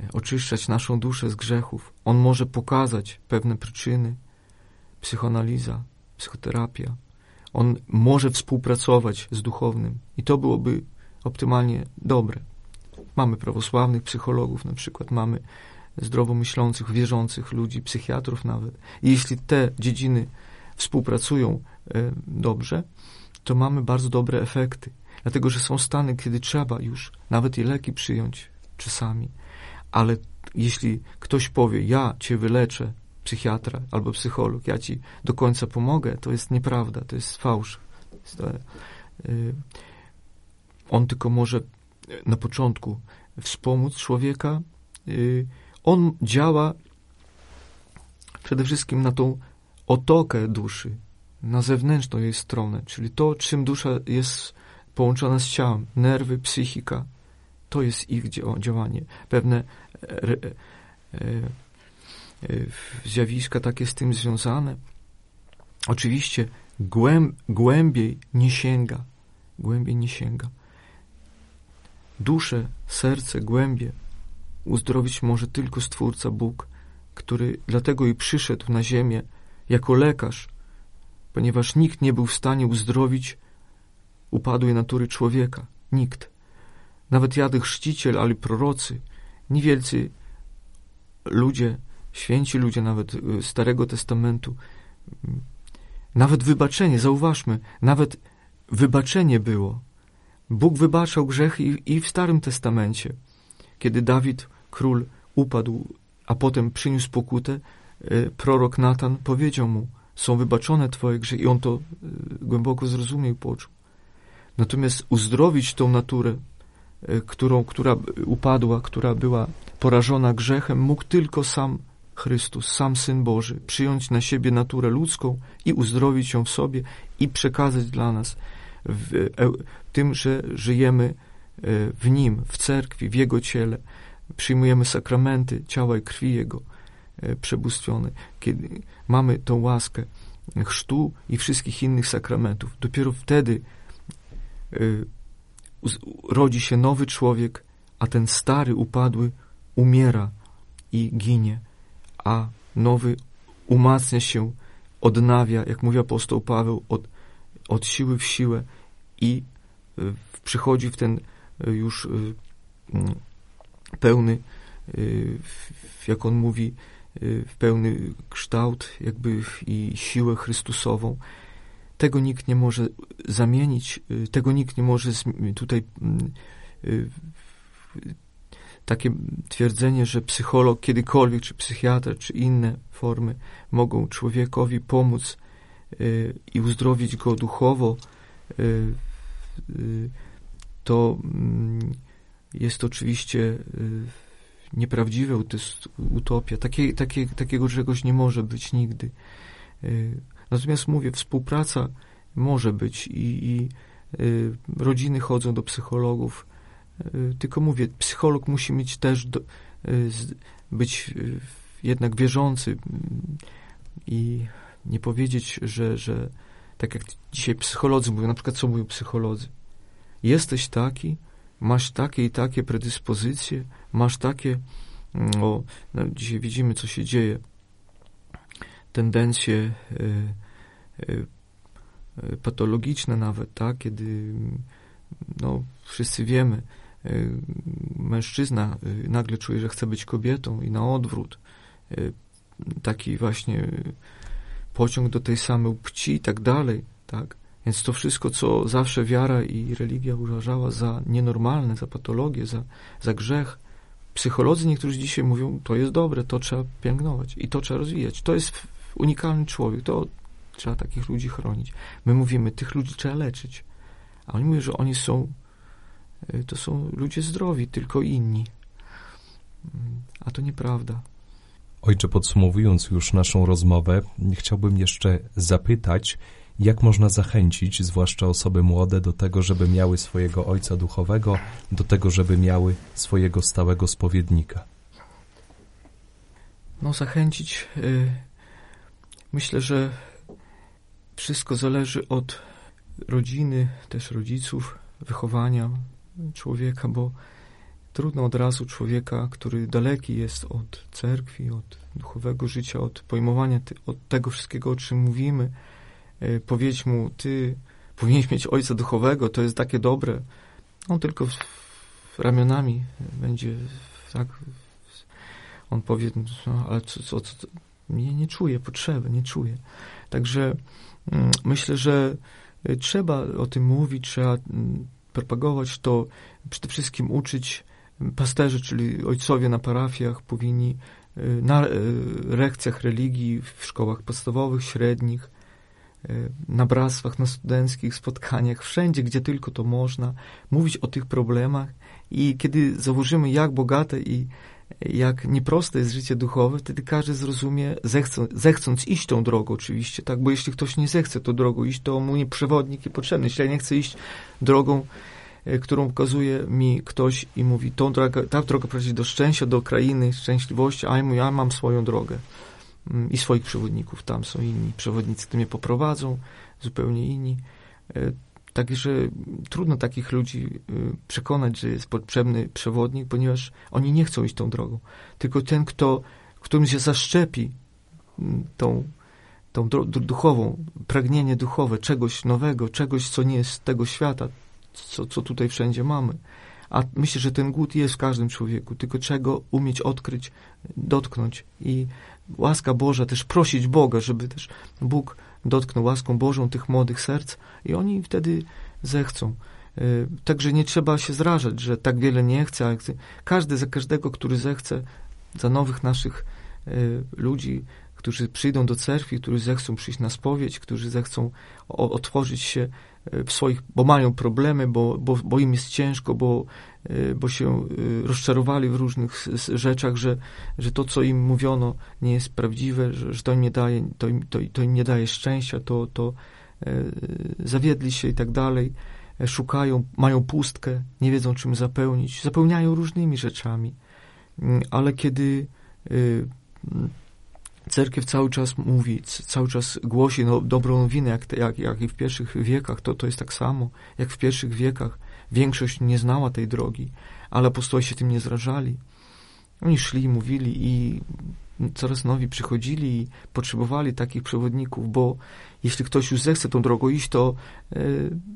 [0.00, 1.92] e, oczyszczać naszą duszę z grzechów.
[2.04, 4.16] On może pokazać pewne przyczyny.
[5.00, 5.82] Psychoanaliza,
[6.16, 6.94] psychoterapia.
[7.52, 10.82] On może współpracować z duchownym i to byłoby
[11.24, 12.40] optymalnie dobre.
[13.16, 15.40] Mamy prawosławnych psychologów, na przykład mamy
[15.96, 18.78] zdrowo myślących, wierzących ludzi, psychiatrów nawet.
[19.02, 20.26] I jeśli te dziedziny
[20.76, 21.62] współpracują
[21.94, 22.82] e, dobrze,
[23.44, 24.90] to mamy bardzo dobre efekty.
[25.22, 29.28] Dlatego, że są stany, kiedy trzeba już nawet i leki przyjąć czasami.
[29.92, 30.16] Ale
[30.54, 32.92] jeśli ktoś powie, ja cię wyleczę,
[33.24, 37.80] psychiatra albo psycholog, ja ci do końca pomogę, to jest nieprawda, to jest fałsz.
[38.36, 38.58] To, e,
[40.90, 41.60] on tylko może
[42.26, 43.00] na początku
[43.40, 44.60] wspomóc człowieka.
[45.08, 45.46] Y,
[45.84, 46.74] on działa
[48.42, 49.38] przede wszystkim na tą
[49.86, 50.96] otokę duszy,
[51.42, 54.54] na zewnętrzną jej stronę, czyli to, czym dusza jest
[54.94, 57.04] połączona z ciałem, nerwy, psychika,
[57.68, 58.28] to jest ich
[58.58, 59.04] działanie.
[59.28, 59.64] Pewne
[60.02, 60.36] e, e,
[62.42, 62.66] e,
[63.04, 64.76] zjawiska takie z tym związane.
[65.86, 66.48] Oczywiście
[67.48, 69.04] głębiej nie sięga,
[69.58, 70.48] głębiej nie sięga
[72.20, 73.92] duszę, serce, głębie
[74.64, 76.68] uzdrowić może tylko Stwórca Bóg,
[77.14, 79.22] który dlatego i przyszedł na ziemię
[79.68, 80.48] jako lekarz,
[81.32, 83.38] ponieważ nikt nie był w stanie uzdrowić
[84.30, 85.66] upadłej natury człowieka.
[85.92, 86.30] Nikt.
[87.10, 89.00] Nawet Jady Chrzciciel, ale prorocy,
[89.50, 90.10] niewielcy
[91.24, 91.78] ludzie,
[92.12, 94.56] święci ludzie nawet y, Starego Testamentu,
[96.14, 98.16] nawet wybaczenie, zauważmy, nawet
[98.68, 99.80] wybaczenie było
[100.50, 103.12] Bóg wybaczał grzechy i w Starym Testamencie.
[103.78, 105.88] Kiedy Dawid, król, upadł,
[106.26, 107.60] a potem przyniósł pokutę,
[108.04, 111.78] e, prorok Natan powiedział mu, są wybaczone twoje grzechy i on to e,
[112.42, 113.72] głęboko zrozumiał i poczuł.
[114.58, 116.36] Natomiast uzdrowić tą naturę,
[117.02, 117.96] e, którą, która
[118.26, 119.46] upadła, która była
[119.80, 121.78] porażona grzechem, mógł tylko sam
[122.14, 126.82] Chrystus, sam Syn Boży, przyjąć na siebie naturę ludzką i uzdrowić ją w sobie
[127.20, 128.36] i przekazać dla nas
[128.84, 129.28] w,
[129.92, 131.62] tym, że żyjemy e,
[131.92, 133.78] w Nim, w cerkwi, w Jego ciele,
[134.36, 136.62] przyjmujemy sakramenty ciała i krwi Jego
[137.22, 138.10] e, przebóstwione,
[138.40, 138.68] kiedy
[139.08, 140.04] mamy tą łaskę
[140.64, 143.60] chrztu i wszystkich innych sakramentów, dopiero wtedy
[144.72, 144.78] e,
[146.28, 147.64] rodzi się nowy człowiek,
[147.98, 149.30] a ten stary, upadły
[149.76, 150.30] umiera
[150.92, 151.60] i ginie,
[152.24, 153.16] a nowy
[153.66, 154.52] umacnia się,
[155.00, 157.08] odnawia, jak mówi apostoł Paweł, od,
[157.68, 158.62] od siły w siłę
[159.20, 159.42] i
[160.44, 161.20] przychodzi w ten
[161.66, 162.08] y, już y,
[162.94, 163.14] mm,
[164.00, 164.38] pełny,
[166.08, 166.74] jak on mówi,
[167.46, 171.16] w pełny kształt jakby i siłę Chrystusową.
[171.98, 172.88] Tego nikt nie może
[173.28, 175.10] zamienić, tego nikt nie może
[175.54, 176.32] tutaj mm,
[178.84, 179.10] takie
[179.48, 183.34] twierdzenie, że psycholog kiedykolwiek, czy psychiatra, czy inne formy
[183.70, 185.36] mogą człowiekowi pomóc
[186.54, 187.96] i uzdrowić go duchowo,
[190.84, 191.92] to mm,
[192.54, 193.58] jest oczywiście
[194.72, 196.56] nieprawdziwe, to jest utopia.
[196.56, 199.10] Takie, takie, takiego czegoś nie może być nigdy.
[200.50, 201.88] Natomiast mówię, współpraca
[202.36, 203.68] może być i, i
[204.76, 206.46] rodziny chodzą do psychologów,
[207.38, 209.40] tylko mówię, psycholog musi mieć też do,
[210.72, 211.14] być
[211.82, 212.76] jednak wierzący
[214.06, 214.46] i
[214.86, 216.30] nie powiedzieć, że, że
[216.80, 219.48] tak jak dzisiaj psycholodzy mówią, na przykład co mówią psycholodzy?
[220.22, 221.16] Jesteś taki,
[221.60, 224.58] masz takie i takie predyspozycje, masz takie,
[225.14, 225.62] mm, o,
[225.94, 227.38] no dzisiaj widzimy, co się dzieje,
[228.92, 230.24] tendencje y,
[231.10, 231.26] y,
[232.42, 234.34] patologiczne nawet, tak, kiedy
[235.40, 236.62] no, wszyscy wiemy,
[237.96, 238.76] mężczyzna
[239.08, 241.38] nagle czuje, że chce być kobietą i na odwrót.
[242.82, 243.68] Taki właśnie
[244.80, 247.36] pociąg do tej samej płci i tak dalej, tak.
[247.66, 252.62] Więc to wszystko, co zawsze wiara i religia uważała za nienormalne, za patologię, za,
[253.00, 253.58] za grzech,
[254.14, 258.22] psycholodzy niektórzy dzisiaj mówią, to jest dobre, to trzeba pielęgnować i to trzeba rozwijać.
[258.22, 258.52] To jest
[258.94, 260.06] unikalny człowiek, to
[260.56, 261.72] trzeba takich ludzi chronić.
[262.04, 263.64] My mówimy, tych ludzi trzeba leczyć.
[264.26, 265.32] A oni mówią, że oni są,
[266.34, 268.44] y, to są ludzie zdrowi, tylko inni.
[269.74, 271.00] Mm, a to nieprawda.
[271.82, 274.02] Ojcze, podsumowując już naszą rozmowę,
[274.34, 276.18] chciałbym jeszcze zapytać,
[276.58, 281.38] jak można zachęcić, zwłaszcza osoby młode, do tego, żeby miały swojego ojca duchowego,
[281.72, 284.64] do tego, żeby miały swojego stałego spowiednika?
[286.82, 287.68] No, zachęcić.
[287.76, 288.10] Y,
[289.32, 289.90] myślę, że
[291.16, 292.42] wszystko zależy od
[293.08, 295.70] rodziny, też rodziców, wychowania
[296.34, 297.10] człowieka, bo
[297.92, 303.74] trudno od razu człowieka, który daleki jest od cerkwi, od duchowego życia, od pojmowania ty,
[303.86, 305.50] od tego wszystkiego, o czym mówimy,
[306.22, 307.56] y, powiedzieć mu, ty
[307.96, 310.20] powinieneś mieć ojca duchowego, to jest takie dobre.
[310.88, 311.32] On tylko w,
[312.16, 312.84] w ramionami
[313.20, 313.54] będzie
[314.12, 314.28] tak.
[315.70, 316.10] On powie,
[316.46, 317.46] no, ale co, co, co,
[317.90, 319.56] nie, nie czuję potrzeby, nie czuję.
[320.10, 320.54] Także
[321.12, 322.16] mm, myślę, że
[322.68, 326.06] y, trzeba o tym mówić, trzeba mm, propagować to,
[326.50, 327.64] przede wszystkim uczyć
[328.16, 330.76] pasterzy, czyli ojcowie na parafiach powinni
[331.18, 331.66] y, na
[332.28, 335.30] lekcjach religii w szkołach podstawowych, średnich,
[336.10, 340.14] y, na bractwach, na studenckich spotkaniach, wszędzie, gdzie tylko to można,
[340.50, 341.68] mówić o tych problemach
[342.10, 344.26] i kiedy zauważymy, jak bogate i
[344.80, 350.22] jak nieproste jest życie duchowe, wtedy każdy zrozumie, zechcą, zechcąc iść tą drogą oczywiście, tak,
[350.22, 353.26] bo jeśli ktoś nie zechce tą drogą iść, to mu nie przewodnik i potrzebny.
[353.26, 353.96] Jeśli ja nie chcę iść
[354.42, 354.86] drogą,
[355.62, 360.12] którą pokazuje mi ktoś i mówi, tą drogę, ta droga prowadzi do szczęścia, do krainy,
[360.12, 362.18] szczęśliwości, a ja, mam swoją drogę
[362.90, 366.18] mm, i swoich przewodników, tam są inni przewodnicy, którzy mnie poprowadzą,
[366.60, 367.36] zupełnie inni
[367.96, 368.12] e,
[368.52, 368.90] Także
[369.50, 374.50] trudno takich ludzi y, przekonać, że jest potrzebny przewodnik, ponieważ oni nie chcą iść tą
[374.50, 374.78] drogą.
[375.18, 376.00] Tylko ten, kto,
[376.40, 377.50] którym się zaszczepi
[378.18, 378.84] mm, tą,
[379.52, 384.28] tą duchową, pragnienie duchowe, czegoś nowego, czegoś, co nie jest z tego świata,
[384.84, 386.14] co, co tutaj wszędzie mamy.
[386.70, 390.32] A myślę, że ten głód jest w każdym człowieku, tylko czego umieć odkryć,
[390.76, 391.44] dotknąć.
[391.60, 391.86] I
[392.38, 394.48] łaska Boża, też prosić Boga, żeby też
[394.80, 398.42] Bóg dotknął łaską Bożą tych młodych serc i oni wtedy
[398.82, 399.34] zechcą.
[399.78, 399.82] E,
[400.24, 402.76] także nie trzeba się zrażać, że tak wiele nie chce, ale
[403.24, 404.82] każdy za każdego, który zechce,
[405.38, 406.24] za nowych naszych
[406.66, 406.70] e,
[407.16, 407.64] ludzi,
[407.96, 411.30] którzy przyjdą do cerkwi, którzy zechcą przyjść na spowiedź, którzy zechcą
[411.68, 412.68] otworzyć się
[413.26, 416.44] w swoich, bo mają problemy, bo, bo, bo im jest ciężko, bo,
[417.16, 417.64] bo się
[418.04, 420.16] rozczarowali w różnych rzeczach, że,
[420.58, 424.08] że to, co im mówiono, nie jest prawdziwe, że, że to im nie daje, to
[424.08, 426.12] im, to, to im nie daje szczęścia, to, to
[427.38, 428.72] zawiedli się i tak dalej,
[429.26, 433.74] szukają, mają pustkę, nie wiedzą czym zapełnić, zapełniają różnymi rzeczami,
[434.38, 435.46] mm, ale kiedy
[437.70, 441.94] cerkiew cały czas mówi, cały czas głosi no, dobrą nowinę, jak, jak, jak i w
[441.94, 444.98] pierwszych wiekach, to, to jest tak samo, jak w pierwszych wiekach.
[445.32, 446.90] Większość nie znała tej drogi,
[447.30, 448.76] ale apostołowie się tym nie zrażali.
[449.62, 451.00] Oni szli, mówili i
[451.74, 455.16] coraz nowi przychodzili i potrzebowali takich przewodników, bo
[455.62, 457.34] jeśli ktoś już zechce tą drogą iść, to
[457.72, 457.80] e,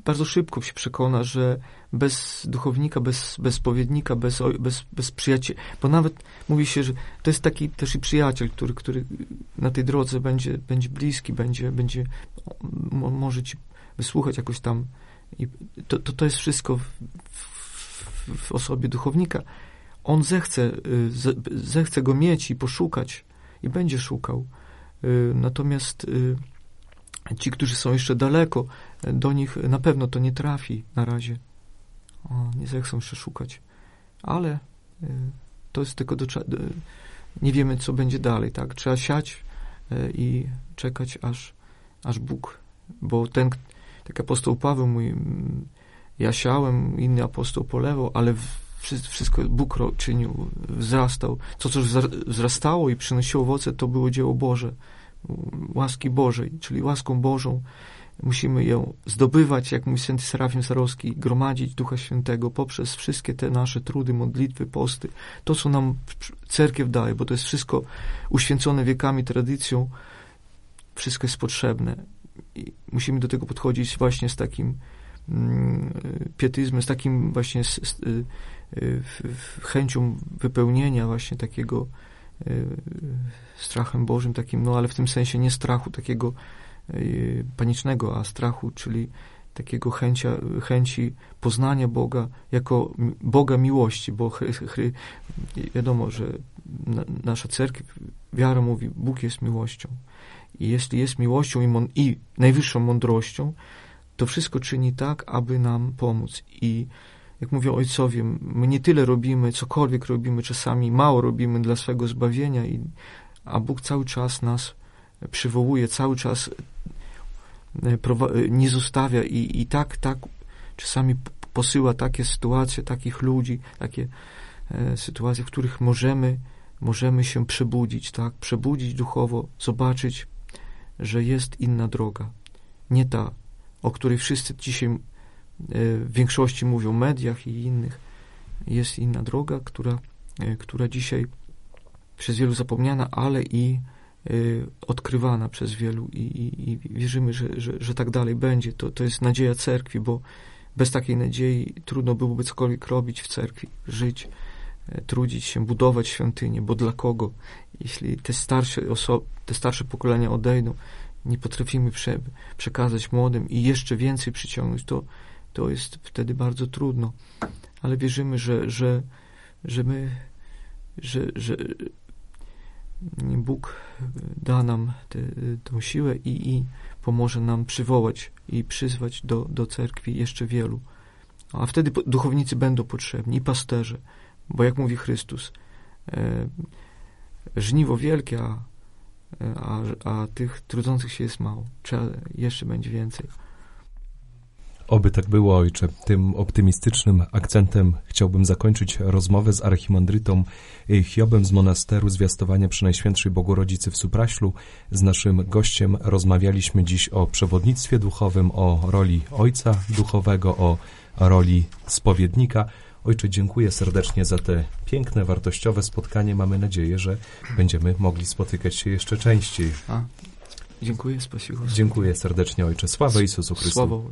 [0.05, 1.59] bardzo szybko się przekona, że
[1.93, 7.29] bez duchownika, bez, bez spowiednika, bez, bez, bez przyjaciela, bo nawet mówi się, że to
[7.29, 9.05] jest taki też i przyjaciel, który, który
[9.57, 12.03] na tej drodze będzie, będzie bliski, będzie, będzie
[12.91, 13.57] może ci
[13.97, 14.85] wysłuchać jakoś tam.
[15.39, 15.47] I
[15.87, 16.83] to, to, to jest wszystko w,
[17.31, 19.41] w, w osobie duchownika.
[20.03, 21.09] On zechce, y,
[21.51, 23.25] zechce go mieć i poszukać
[23.63, 24.47] i będzie szukał.
[25.03, 26.05] Y, natomiast
[27.39, 28.65] ci, którzy są jeszcze daleko,
[29.03, 31.37] do nich na pewno to nie trafi na razie.
[32.29, 33.61] O, nie zechcą jeszcze szukać.
[34.23, 34.59] Ale
[35.71, 36.25] to jest tylko do,
[37.41, 38.75] nie wiemy, co będzie dalej, tak?
[38.75, 39.43] Trzeba siać
[40.13, 41.53] i czekać, aż,
[42.03, 42.59] aż Bóg,
[43.01, 43.49] bo ten,
[44.03, 45.15] tak apostoł Paweł mówi,
[46.19, 48.33] ja siałem, inny apostoł polewał, ale
[49.09, 51.37] wszystko Bóg czynił, wzrastał.
[51.59, 51.79] To, co
[52.27, 54.73] wzrastało i przynosiło owoce, to było dzieło Boże,
[55.73, 57.61] łaski Bożej, czyli łaską Bożą
[58.23, 63.81] musimy ją zdobywać, jak mówi święty Serafim Sarowski, gromadzić Ducha Świętego poprzez wszystkie te nasze
[63.81, 65.07] trudy, modlitwy, posty.
[65.43, 65.95] To, co nam
[66.47, 67.81] cerkiew daje, bo to jest wszystko
[68.29, 69.89] uświęcone wiekami, tradycją,
[70.95, 71.95] wszystko jest potrzebne.
[72.91, 74.77] musimy do tego podchodzić właśnie z takim
[75.29, 75.93] mm,
[76.37, 78.25] pietyzmem, z takim właśnie z, z,
[79.61, 81.87] chęcią wypełnienia właśnie takiego
[83.57, 86.33] strachem Bożym, takim, no ale w tym sensie nie strachu takiego
[87.57, 89.09] panicznego, a strachu, czyli
[89.53, 90.31] takiego chęcia,
[90.61, 94.31] chęci poznania Boga jako Boga miłości, bo
[95.75, 96.25] wiadomo, że
[97.23, 97.99] nasza cerkiew,
[98.33, 99.89] wiara mówi, Bóg jest miłością.
[100.59, 103.53] I jeśli jest miłością i, mon, i najwyższą mądrością,
[104.17, 106.43] to wszystko czyni tak, aby nam pomóc.
[106.61, 106.87] I
[107.41, 112.65] jak mówią ojcowie, my nie tyle robimy, cokolwiek robimy, czasami mało robimy dla swego zbawienia,
[112.65, 112.79] i,
[113.45, 114.75] a Bóg cały czas nas
[115.31, 116.49] przywołuje, cały czas
[117.83, 120.17] E, e, nie zostawia i, i tak, tak
[120.75, 121.15] czasami
[121.53, 124.07] posyła takie sytuacje, takich ludzi, takie
[124.71, 126.37] e, sytuacje, w których możemy,
[126.81, 130.27] możemy się przebudzić, tak, przebudzić duchowo, zobaczyć,
[130.99, 132.29] że jest inna droga,
[132.89, 133.31] nie ta,
[133.81, 134.89] o której wszyscy dzisiaj
[135.59, 137.99] w większości mówią, w mediach i innych.
[138.67, 139.99] Jest inna droga, która,
[140.59, 141.25] która dzisiaj
[142.17, 143.79] przez wielu zapomniana, ale i
[144.29, 148.73] Y, odkrywana przez wielu i, i, i wierzymy, że, że, że, tak dalej będzie.
[148.73, 150.19] To, to jest nadzieja cerkwi, bo
[150.77, 154.29] bez takiej nadziei trudno byłoby cokolwiek robić w cerkwi, żyć,
[154.89, 157.31] e, trudzić się, budować świątynię, bo dla kogo?
[157.79, 160.73] Jeśli te starsze osoby, te starsze pokolenia odejdą,
[161.25, 162.19] nie potrafimy prze,
[162.57, 165.03] przekazać młodym i jeszcze więcej przyciągnąć, to,
[165.53, 167.13] to jest wtedy bardzo trudno.
[167.81, 169.01] Ale wierzymy, że, że,
[169.63, 170.15] że my,
[170.97, 171.55] że, że
[173.37, 173.75] Bóg
[174.43, 175.19] da nam te,
[175.63, 176.65] tę siłę i, i
[177.01, 180.79] pomoże nam przywołać i przyzwać do, do cerkwi jeszcze wielu.
[181.53, 183.97] A wtedy duchownicy będą potrzebni i pasterze,
[184.49, 185.53] bo jak mówi Chrystus,
[186.11, 186.47] e,
[187.55, 188.63] żniwo wielkie, a,
[189.55, 191.65] a, a tych trudzących się jest mało.
[191.83, 193.27] Trzeba, jeszcze będzie więcej.
[194.87, 195.87] Oby tak było, ojcze.
[196.05, 200.43] Tym optymistycznym akcentem chciałbym zakończyć rozmowę z archimandrytą
[201.03, 204.53] Hiobem z monasteru Zwiastowania przy Najświętszej Bogorodzicy w Supraślu.
[204.91, 210.77] Z naszym gościem rozmawialiśmy dziś o przewodnictwie duchowym, o roli ojca duchowego, o
[211.17, 212.65] roli spowiednika.
[213.03, 216.35] Ojcze, dziękuję serdecznie za te piękne, wartościowe spotkanie.
[216.35, 217.17] Mamy nadzieję, że
[217.57, 219.71] będziemy mogli spotykać się jeszcze częściej.
[219.87, 220.03] A,
[220.81, 221.67] dziękuję, spasibo.
[221.67, 222.87] Dziękuję serdecznie, Ojcze.
[222.87, 224.11] Sława Jezusu Chrystu.